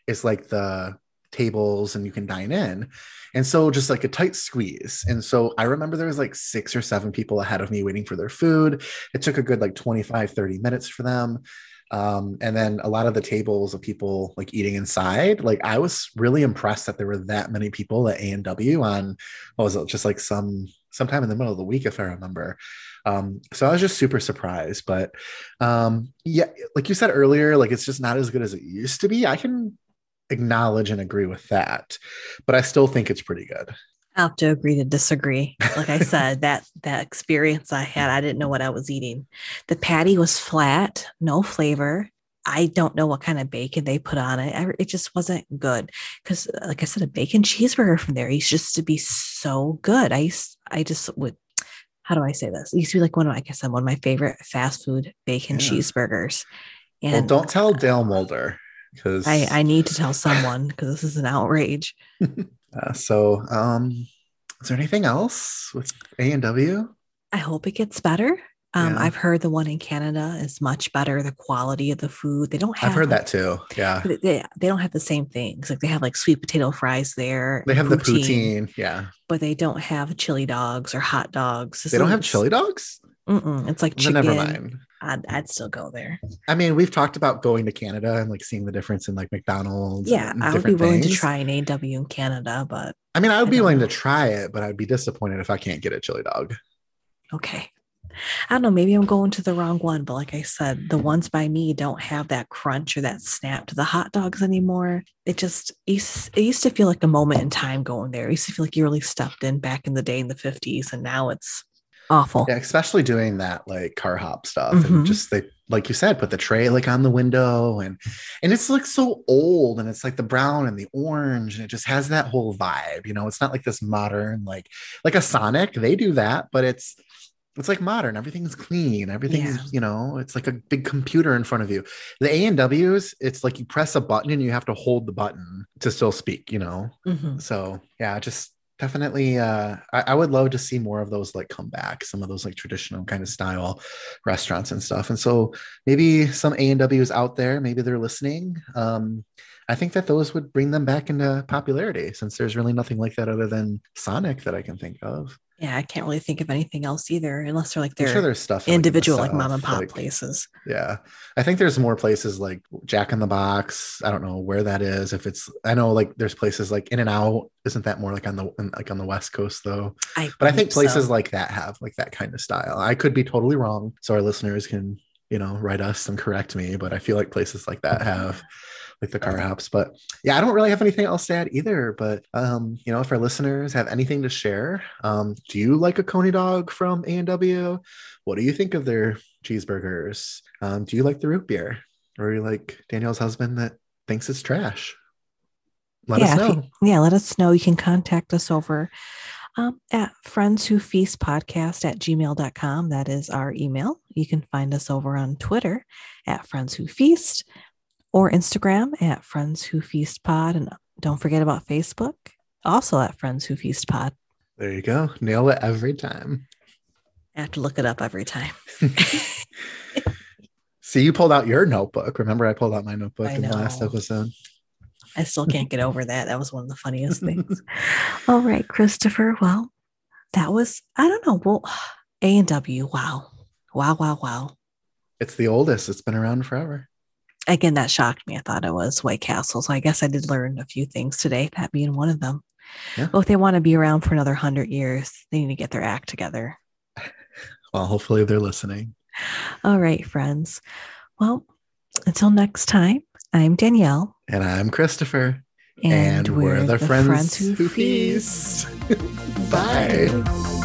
is 0.08 0.24
like 0.24 0.48
the 0.48 0.96
tables 1.32 1.96
and 1.96 2.06
you 2.06 2.12
can 2.12 2.26
dine 2.26 2.52
in. 2.52 2.90
And 3.36 3.46
so 3.46 3.70
just 3.70 3.90
like 3.90 4.04
a 4.04 4.08
tight 4.08 4.36
squeeze. 4.36 5.06
And 5.08 5.24
so 5.24 5.54
i 5.58 5.64
remember 5.64 5.96
there 5.96 6.08
was 6.08 6.18
like 6.18 6.34
six 6.36 6.76
or 6.76 6.82
seven 6.82 7.12
people 7.12 7.42
ahead 7.42 7.62
of 7.62 7.70
me 7.70 7.84
waiting 7.84 8.06
for 8.06 8.16
their 8.16 8.30
food. 8.30 8.82
It 9.14 9.22
took 9.22 9.38
a 9.38 9.44
good 9.44 9.62
like 9.62 9.76
25 9.76 10.32
30 10.32 10.60
minutes 10.60 10.88
for 10.88 11.04
them. 11.04 11.44
Um, 11.92 12.38
and 12.40 12.56
then 12.56 12.80
a 12.84 12.90
lot 12.90 13.08
of 13.08 13.16
the 13.16 13.22
tables 13.22 13.74
of 13.74 13.82
people 13.82 14.36
like 14.38 14.54
eating 14.54 14.76
inside 14.76 15.44
like 15.44 15.60
i 15.64 15.80
was 15.80 16.12
really 16.16 16.44
impressed 16.44 16.86
that 16.86 17.00
there 17.00 17.08
were 17.08 17.26
that 17.26 17.52
many 17.52 17.72
people 17.72 18.08
at 18.08 18.22
a&w 18.22 18.84
on 18.84 19.18
what 19.56 19.66
was 19.66 19.76
it 19.76 19.88
just 19.88 20.06
like 20.06 20.20
some 20.20 20.68
sometime 20.92 21.24
in 21.24 21.30
the 21.30 21.36
middle 21.36 21.52
of 21.52 21.58
the 21.58 21.64
week, 21.64 21.86
if 21.86 22.00
I 22.00 22.04
remember. 22.04 22.58
Um, 23.06 23.42
so 23.54 23.68
I 23.68 23.72
was 23.72 23.82
just 23.82 23.98
super 23.98 24.20
surprised. 24.20 24.86
But 24.86 25.12
um, 25.60 26.14
yeah, 26.26 26.50
like 26.76 26.90
you 26.90 26.96
said 26.96 27.12
earlier, 27.12 27.58
like 27.58 27.72
it's 27.72 27.86
just 27.86 28.02
not 28.02 28.18
as 28.18 28.30
good 28.30 28.42
as 28.42 28.54
it 28.54 28.62
used 28.62 29.02
to 29.02 29.10
be. 29.10 29.26
I 29.26 29.36
can 29.36 29.78
acknowledge 30.30 30.92
and 30.92 31.02
agree 31.02 31.26
with 31.26 31.48
that, 31.50 31.98
but 32.46 32.56
I 32.56 32.62
still 32.62 32.88
think 32.88 33.10
it's 33.10 33.22
pretty 33.22 33.46
good. 33.46 33.74
I 34.16 34.24
have 34.24 34.36
to 34.38 34.48
agree 34.48 34.76
to 34.76 34.84
disagree. 34.84 35.56
Like 35.78 35.90
I 35.90 36.00
said, 36.00 36.42
that 36.42 36.68
that 36.84 37.06
experience 37.06 37.72
I 37.72 37.84
had, 37.84 38.10
I 38.10 38.22
didn't 38.22 38.40
know 38.40 38.50
what 38.50 38.62
I 38.62 38.70
was 38.70 38.90
eating. 38.90 39.28
The 39.68 39.76
patty 39.76 40.18
was 40.18 40.40
flat, 40.40 41.06
no 41.22 41.42
flavor. 41.42 42.10
I 42.46 42.68
don't 42.68 42.96
know 42.96 43.06
what 43.06 43.22
kind 43.22 43.40
of 43.40 43.50
bacon 43.50 43.84
they 43.84 44.00
put 44.00 44.18
on 44.18 44.40
it. 44.40 44.76
it 44.80 44.88
just 44.88 45.14
wasn't 45.14 45.46
good 45.60 45.92
because, 46.24 46.48
like 46.66 46.82
I 46.82 46.86
said, 46.86 47.04
a 47.04 47.08
bacon 47.08 47.44
cheeseburger 47.44 48.00
from 48.00 48.14
there 48.16 48.30
used 48.30 48.50
just 48.50 48.76
to 48.76 48.82
be 48.82 48.98
so 48.98 49.80
good. 49.82 50.12
I 50.12 50.20
used, 50.20 50.58
I 50.70 50.84
just 50.84 51.16
would. 51.18 51.36
How 52.04 52.16
do 52.16 52.24
I 52.24 52.32
say 52.32 52.50
this? 52.50 52.74
It 52.74 52.80
used 52.80 52.92
to 52.92 52.98
be 52.98 53.02
like 53.02 53.16
one 53.16 53.28
of, 53.28 53.36
I 53.36 53.42
guess, 53.42 53.62
one 53.62 53.84
of 53.84 53.86
my 53.86 53.96
favorite 53.96 54.38
fast 54.40 54.84
food 54.84 55.14
bacon 55.26 55.60
yeah. 55.60 55.70
cheeseburgers. 55.70 56.46
And 57.04 57.30
well, 57.30 57.40
don't 57.40 57.50
tell 57.50 57.72
Dale 57.72 58.04
Mulder 58.04 58.60
because 58.94 59.28
I, 59.28 59.48
I 59.52 59.64
need 59.64 59.86
to 59.88 59.94
tell 59.94 60.14
someone 60.14 60.68
because 60.68 60.90
this 60.90 61.04
is 61.04 61.18
an 61.18 61.26
outrage. 61.26 61.96
uh, 62.22 62.94
so, 62.94 63.44
um, 63.50 64.08
is 64.62 64.68
there 64.68 64.78
anything 64.78 65.06
else 65.06 65.72
with 65.74 65.92
A 66.18 66.32
and 66.32 66.42
W? 66.42 66.90
I 67.32 67.38
hope 67.38 67.68
it 67.68 67.72
gets 67.74 68.02
better. 68.02 68.40
Um, 68.76 68.94
yeah. 68.94 69.02
I've 69.02 69.16
heard 69.16 69.42
the 69.42 69.50
one 69.50 69.68
in 69.68 69.80
Canada 69.80 70.38
is 70.40 70.62
much 70.62 70.94
better. 70.94 71.24
The 71.24 71.32
quality 71.32 71.90
of 71.90 71.98
the 71.98 72.10
food 72.10 72.52
they 72.52 72.60
don't 72.60 72.78
have. 72.78 72.92
I've 72.92 72.96
heard 72.96 73.10
that 73.10 73.26
too. 73.26 73.58
Yeah, 73.76 74.02
they, 74.06 74.44
they 74.58 74.68
don't 74.68 74.80
have 74.80 74.92
the 74.92 75.00
same 75.00 75.26
things. 75.26 75.70
Like 75.70 75.80
they 75.80 75.88
have 75.88 76.04
like 76.04 76.16
sweet 76.16 76.42
potato 76.42 76.70
fries 76.72 77.16
there. 77.16 77.64
They 77.66 77.74
have 77.74 77.88
poutine, 77.88 78.06
the 78.06 78.12
poutine. 78.12 78.78
Yeah, 78.78 79.06
but 79.28 79.40
they 79.40 79.56
don't 79.56 79.80
have 79.80 80.16
chili 80.18 80.46
dogs 80.46 80.94
or 80.94 81.00
hot 81.00 81.32
dogs. 81.32 81.82
This 81.82 81.94
they 81.94 81.98
don't 81.98 82.10
have 82.10 82.22
chili 82.22 82.50
dogs. 82.50 83.00
Mm-mm. 83.28 83.68
It's 83.70 83.82
like 83.82 83.96
chicken. 83.96 84.14
never 84.14 84.36
mind. 84.36 84.76
I'd, 85.02 85.26
I'd 85.28 85.50
still 85.50 85.70
go 85.70 85.92
there. 85.92 86.20
I 86.48 86.56
mean, 86.56 86.76
we've 86.76 86.92
talked 86.92 87.16
about 87.16 87.42
going 87.42 87.66
to 87.66 87.72
Canada 87.72 88.18
and 88.18 88.30
like 88.30 88.44
seeing 88.44 88.66
the 88.66 88.72
difference 88.72 89.08
in 89.08 89.16
like 89.16 89.32
McDonald's. 89.32 90.10
Yeah, 90.10 90.34
I 90.42 90.54
would 90.54 90.64
be 90.64 90.74
willing 90.74 91.02
things. 91.02 91.14
to 91.14 91.20
try 91.20 91.38
an 91.38 91.50
AW 91.50 91.80
in 91.82 92.06
Canada, 92.06 92.66
but 92.70 92.96
I 93.16 93.20
mean, 93.20 93.32
I 93.32 93.40
would 93.42 93.48
I 93.48 93.52
be 93.52 93.62
willing 93.62 93.80
know. 93.80 93.88
to 93.88 93.92
try 93.92 94.28
it, 94.28 94.52
but 94.52 94.62
I'd 94.62 94.78
be 94.78 94.86
disappointed 94.86 95.40
if 95.40 95.50
I 95.50 95.58
can't 95.58 95.82
get 95.82 95.94
a 95.94 96.00
chili 96.00 96.24
dog. 96.24 96.54
Okay. 97.34 97.72
I 98.50 98.56
don't 98.56 98.62
know, 98.62 98.72
maybe 98.72 98.94
I'm 98.94 99.06
going 99.06 99.32
to 99.32 99.42
the 99.42 99.54
wrong 99.54 99.80
one, 99.80 100.04
but 100.04 100.14
like 100.14 100.34
I 100.34 100.42
said, 100.42 100.90
the 100.90 100.98
ones 100.98 101.30
by 101.30 101.48
me 101.48 101.74
don't 101.74 102.02
have 102.02 102.30
that 102.30 102.50
crunch 102.50 102.98
or 102.98 103.02
that 103.02 103.22
snap 103.22 103.68
to 103.68 103.76
the 103.76 103.84
hot 103.84 104.12
dogs 104.12 104.42
anymore. 104.42 105.04
It 105.26 105.38
just 105.38 105.72
it 105.86 106.38
used 106.38 106.64
to 106.64 106.70
feel 106.70 106.88
like 106.88 107.04
a 107.04 107.08
moment 107.08 107.42
in 107.42 107.50
time 107.50 107.84
going 107.84 108.12
there. 108.12 108.28
It 108.28 108.32
used 108.32 108.46
to 108.48 108.52
feel 108.52 108.66
like 108.66 108.76
you 108.76 108.84
really 108.84 109.02
stepped 109.02 109.44
in 109.44 109.60
back 109.60 109.88
in 109.88 109.94
the 109.94 110.02
day 110.02 110.20
in 110.20 110.28
the 110.28 110.36
50s, 110.36 110.94
and 110.94 111.04
now 111.04 111.30
it's 111.30 111.64
awful. 112.10 112.46
Yeah, 112.48 112.56
especially 112.56 113.04
doing 113.04 113.38
that 113.38 113.68
like 113.68 113.96
car 113.96 114.18
hop 114.18 114.46
stuff 114.48 114.74
mm-hmm. 114.74 114.96
and 114.96 115.06
just 115.06 115.32
they 115.32 115.44
like 115.70 115.88
you 115.88 115.94
said, 115.94 116.18
put 116.18 116.32
the 116.32 116.38
tray 116.38 116.70
like 116.70 116.88
on 116.88 117.04
the 117.04 117.12
window 117.12 117.80
and 117.80 118.00
and 118.42 118.52
it's 118.52 118.70
like 118.70 118.86
so 118.86 119.24
old 119.28 119.80
and 119.80 119.88
it's 119.88 120.04
like 120.04 120.18
the 120.18 120.24
brown 120.24 120.68
and 120.68 120.78
the 120.78 120.88
orange 120.92 121.56
and 121.56 121.64
it 121.64 121.70
just 121.70 121.88
has 121.88 122.10
that 122.10 122.26
whole 122.26 122.56
vibe. 122.56 123.06
You 123.06 123.14
know, 123.14 123.28
it's 123.28 123.40
not 123.40 123.52
like 123.52 123.64
this 123.64 123.82
modern 123.82 124.44
like 124.46 124.68
like 125.04 125.16
a 125.16 125.22
Sonic. 125.22 125.74
They 125.74 125.96
do 125.96 126.14
that, 126.14 126.48
but 126.52 126.64
it's 126.64 126.96
it's 127.60 127.70
like 127.70 127.82
modern. 127.82 128.18
Everything's 128.18 128.56
clean. 128.56 129.10
Everything's 129.10 129.58
yeah. 129.58 129.70
you 129.72 129.80
know 129.80 130.18
it's 130.18 130.36
like 130.36 130.48
a 130.48 130.54
big 130.54 130.86
computer 130.86 131.36
in 131.36 131.44
front 131.44 131.64
of 131.64 131.70
you. 131.70 131.84
The 132.20 132.34
a 132.34 132.46
and 132.46 132.58
w's 132.58 133.14
it's 133.20 133.44
like 133.44 133.60
you 133.60 133.66
press 133.66 133.96
a 133.96 134.02
button 134.02 134.32
and 134.32 134.42
you 134.42 134.52
have 134.52 134.66
to 134.66 134.74
hold 134.74 135.06
the 135.06 135.12
button 135.12 135.66
to 135.82 135.92
still 135.92 136.12
speak 136.12 136.52
you 136.52 136.60
know? 136.60 136.90
Mm-hmm. 137.08 137.40
so 137.40 137.82
yeah 138.00 138.20
just 138.20 138.54
definitely 138.78 139.38
uh 139.38 139.76
I, 139.92 140.04
I, 140.08 140.14
would 140.16 140.32
love 140.32 140.52
to 140.52 140.58
see 140.58 140.80
more 140.80 141.02
of 141.02 141.10
those 141.10 141.36
like 141.36 141.50
come 141.50 141.70
back 141.70 142.04
some 142.04 142.24
of 142.24 142.30
those 142.30 142.46
like 142.46 142.56
traditional 142.56 143.04
kind 143.04 143.22
of 143.22 143.28
style 143.28 143.82
restaurants 144.26 144.72
and 144.72 144.82
stuff. 144.82 145.10
And 145.10 145.20
so 145.20 145.54
maybe 145.86 146.28
some 146.28 146.54
a 146.54 146.72
and 146.72 146.80
w's 146.80 147.12
out 147.12 147.36
there 147.36 147.60
maybe 147.60 147.82
they're 147.82 148.00
listening. 148.00 148.62
Um 148.76 149.26
i 149.68 149.76
think 149.76 149.94
that 149.94 150.08
those 150.08 150.34
would 150.34 150.52
bring 150.54 150.72
them 150.72 150.86
back 150.86 151.10
into 151.10 151.44
popularity 151.48 152.14
since 152.14 152.38
there's 152.38 152.56
really 152.56 152.74
nothing 152.74 152.98
like 152.98 153.16
that 153.16 153.30
other 153.30 153.48
than 153.48 153.80
sonic 153.96 154.42
that 154.44 154.56
i 154.56 154.64
can 154.64 154.78
think 154.78 154.98
of 155.04 155.38
yeah, 155.62 155.76
I 155.76 155.82
can't 155.82 156.06
really 156.06 156.20
think 156.20 156.40
of 156.40 156.50
anything 156.50 156.86
else 156.86 157.12
either, 157.12 157.42
unless 157.42 157.74
they're 157.74 157.84
like 157.84 157.96
they're 157.96 158.08
sure 158.08 158.22
there's 158.22 158.40
stuff 158.40 158.68
individual 158.68 159.18
like, 159.18 159.32
like 159.32 159.38
mom 159.38 159.52
and 159.52 159.62
pop 159.62 159.80
like, 159.80 159.90
places. 159.90 160.48
Yeah, 160.66 160.98
I 161.36 161.44
think 161.44 161.60
there's 161.60 161.78
more 161.78 161.98
places 161.98 162.40
like 162.40 162.62
Jack 162.86 163.12
in 163.12 163.20
the 163.20 163.28
Box. 163.28 164.02
I 164.04 164.12
don't 164.12 164.24
know 164.24 164.38
where 164.38 164.64
that 164.64 164.82
is. 164.82 165.12
If 165.12 165.28
it's, 165.28 165.50
I 165.66 165.74
know 165.74 165.92
like 165.92 166.16
there's 166.16 166.34
places 166.34 166.72
like 166.72 166.90
In 166.90 167.00
and 167.00 167.10
Out. 167.10 167.50
Isn't 167.66 167.84
that 167.86 168.00
more 168.00 168.14
like 168.14 168.26
on 168.26 168.38
the 168.38 168.54
like 168.78 168.90
on 168.90 168.98
the 168.98 169.06
West 169.06 169.34
Coast 169.34 169.64
though? 169.66 169.96
I 170.16 170.30
but 170.40 170.48
I 170.48 170.52
think 170.52 170.72
places 170.72 171.06
so. 171.06 171.12
like 171.12 171.32
that 171.32 171.52
have 171.52 171.78
like 171.82 171.96
that 171.98 172.14
kind 172.14 172.34
of 172.34 172.40
style. 172.40 172.78
I 172.78 172.96
could 172.96 173.14
be 173.14 173.26
totally 173.26 173.58
wrong, 173.58 173.94
so 174.02 174.14
our 174.14 174.22
listeners 174.22 174.66
can 174.66 174.98
you 175.30 175.40
know 175.40 175.56
write 175.56 175.82
us 175.82 176.08
and 176.08 176.18
correct 176.18 176.56
me. 176.56 176.78
But 176.78 176.94
I 176.94 177.00
feel 177.00 177.18
like 177.18 177.32
places 177.32 177.68
like 177.68 177.82
that 177.82 178.02
have 178.02 178.42
like 179.02 179.12
the 179.12 179.20
car 179.20 179.38
hops. 179.38 179.70
But 179.70 179.98
yeah, 180.24 180.38
I 180.38 180.42
don't 180.42 180.54
really 180.54 180.70
have 180.70 180.82
anything 180.82 181.06
else 181.06 181.28
to 181.28 181.34
add 181.34 181.50
either. 181.52 181.94
But 181.98 182.26
um, 182.34 182.78
you 182.86 182.92
know, 182.92 183.00
if 183.00 183.12
our 183.12 183.18
listeners 183.18 183.74
have 183.74 183.88
anything 183.88 184.24
to 184.24 184.30
share, 184.30 184.84
um, 185.04 185.36
do 185.48 185.60
you 185.60 185.76
like 185.76 186.00
a 186.00 186.04
Coney 186.04 186.32
dog 186.32 186.72
from 186.72 187.04
A 187.08 187.18
and 187.18 187.28
W? 187.28 187.80
What 188.26 188.38
do 188.38 188.44
you 188.44 188.54
think 188.54 188.74
of 188.74 188.86
their 188.86 189.18
cheeseburgers? 189.44 190.42
Um, 190.62 190.86
do 190.86 190.98
you 190.98 191.04
like 191.04 191.20
the 191.20 191.28
root 191.28 191.48
beer, 191.48 191.80
or 192.18 192.26
are 192.26 192.34
you 192.34 192.44
like 192.44 192.80
Danielle's 192.90 193.18
husband 193.18 193.58
that 193.58 193.74
thinks 194.08 194.30
it's 194.30 194.42
trash? 194.42 194.96
Let 196.08 196.22
yeah, 196.22 196.34
us 196.34 196.38
know. 196.38 196.70
You, 196.82 196.90
yeah, 196.90 197.00
let 197.00 197.14
us 197.14 197.38
know. 197.38 197.52
You 197.52 197.60
can 197.60 197.76
contact 197.76 198.34
us 198.34 198.50
over 198.52 198.90
um, 199.58 199.80
at 199.92 200.14
friends 200.24 200.66
who 200.66 200.80
feast 200.80 201.20
podcast 201.20 201.86
at 201.86 202.00
gmail.com. 202.00 202.90
That 202.90 203.10
is 203.10 203.30
our 203.30 203.54
email. 203.54 204.00
You 204.10 204.26
can 204.26 204.42
find 204.42 204.74
us 204.74 204.90
over 204.90 205.18
on 205.18 205.36
Twitter 205.36 205.86
at 206.26 206.48
friends 206.48 206.74
who 206.74 206.88
feast 206.88 207.44
or 208.12 208.32
Instagram 208.32 209.00
at 209.02 209.24
Friends 209.24 209.64
Who 209.64 209.82
Feast 209.82 210.24
Pod. 210.24 210.56
And 210.56 210.70
don't 211.00 211.20
forget 211.20 211.42
about 211.42 211.66
Facebook, 211.68 212.16
also 212.66 213.00
at 213.00 213.20
Friends 213.20 213.46
Who 213.46 213.56
Feast 213.56 213.88
Pod. 213.88 214.14
There 214.58 214.72
you 214.72 214.82
go. 214.82 215.10
Nail 215.22 215.50
it 215.50 215.60
every 215.62 215.94
time. 215.94 216.48
I 217.36 217.42
have 217.42 217.52
to 217.52 217.62
look 217.62 217.80
it 217.80 217.86
up 217.86 218.02
every 218.02 218.26
time. 218.26 218.52
See, 220.82 221.04
you 221.04 221.14
pulled 221.14 221.32
out 221.32 221.48
your 221.48 221.66
notebook. 221.66 222.20
Remember, 222.20 222.46
I 222.46 222.54
pulled 222.54 222.74
out 222.74 222.84
my 222.84 222.96
notebook 222.96 223.32
in 223.32 223.44
the 223.44 223.56
last 223.56 223.82
episode. 223.82 224.30
I 225.16 225.24
still 225.24 225.46
can't 225.46 225.70
get 225.70 225.80
over 225.80 226.04
that. 226.04 226.26
That 226.26 226.38
was 226.40 226.52
one 226.52 226.64
of 226.64 226.70
the 226.70 226.76
funniest 226.76 227.22
things. 227.26 227.62
All 228.28 228.42
right, 228.42 228.68
Christopher. 228.68 229.38
Well, 229.40 229.72
that 230.34 230.52
was, 230.52 230.82
I 230.98 231.08
don't 231.08 231.26
know. 231.26 231.42
Well, 231.44 231.64
A 232.22 232.38
and 232.38 232.48
W. 232.48 232.90
Wow. 232.92 233.32
Wow, 233.74 233.96
wow, 234.00 234.20
wow. 234.22 234.58
It's 235.20 235.36
the 235.36 235.48
oldest. 235.48 235.88
It's 235.90 236.02
been 236.02 236.16
around 236.16 236.46
forever 236.46 236.89
again, 237.54 237.76
that 237.76 237.92
shocked 237.92 238.26
me. 238.28 238.38
I 238.38 238.42
thought 238.42 238.66
it 238.66 238.74
was 238.74 239.04
White 239.04 239.22
Castle. 239.22 239.62
So 239.62 239.74
I 239.74 239.80
guess 239.80 240.04
I 240.04 240.08
did 240.08 240.30
learn 240.30 240.60
a 240.60 240.66
few 240.66 240.86
things 240.86 241.18
today, 241.18 241.50
that 241.58 241.72
being 241.72 241.96
one 241.96 242.10
of 242.10 242.20
them. 242.20 242.42
Yeah. 242.98 243.08
Well, 243.12 243.22
if 243.22 243.28
they 243.28 243.36
want 243.36 243.56
to 243.56 243.62
be 243.62 243.76
around 243.76 244.02
for 244.02 244.14
another 244.14 244.34
hundred 244.34 244.70
years, 244.70 245.26
they 245.32 245.40
need 245.40 245.48
to 245.48 245.56
get 245.56 245.72
their 245.72 245.84
act 245.84 246.10
together. 246.10 246.58
Well, 247.72 247.86
hopefully 247.86 248.24
they're 248.24 248.40
listening. 248.40 248.96
All 249.64 249.78
right, 249.78 250.04
friends. 250.04 250.60
Well, 251.20 251.46
until 252.08 252.32
next 252.32 252.66
time, 252.66 253.04
I'm 253.32 253.56
Danielle. 253.56 254.16
And 254.28 254.44
I'm 254.44 254.72
Christopher. 254.72 255.44
And, 255.84 256.28
and 256.28 256.30
we're, 256.30 256.44
we're, 256.44 256.62
the, 256.62 256.78
the 256.78 256.88
friends, 256.88 257.08
friends, 257.08 257.38
who, 257.38 257.70
feast. 257.70 258.68
feast. 258.68 259.52
Bye. 259.52 260.56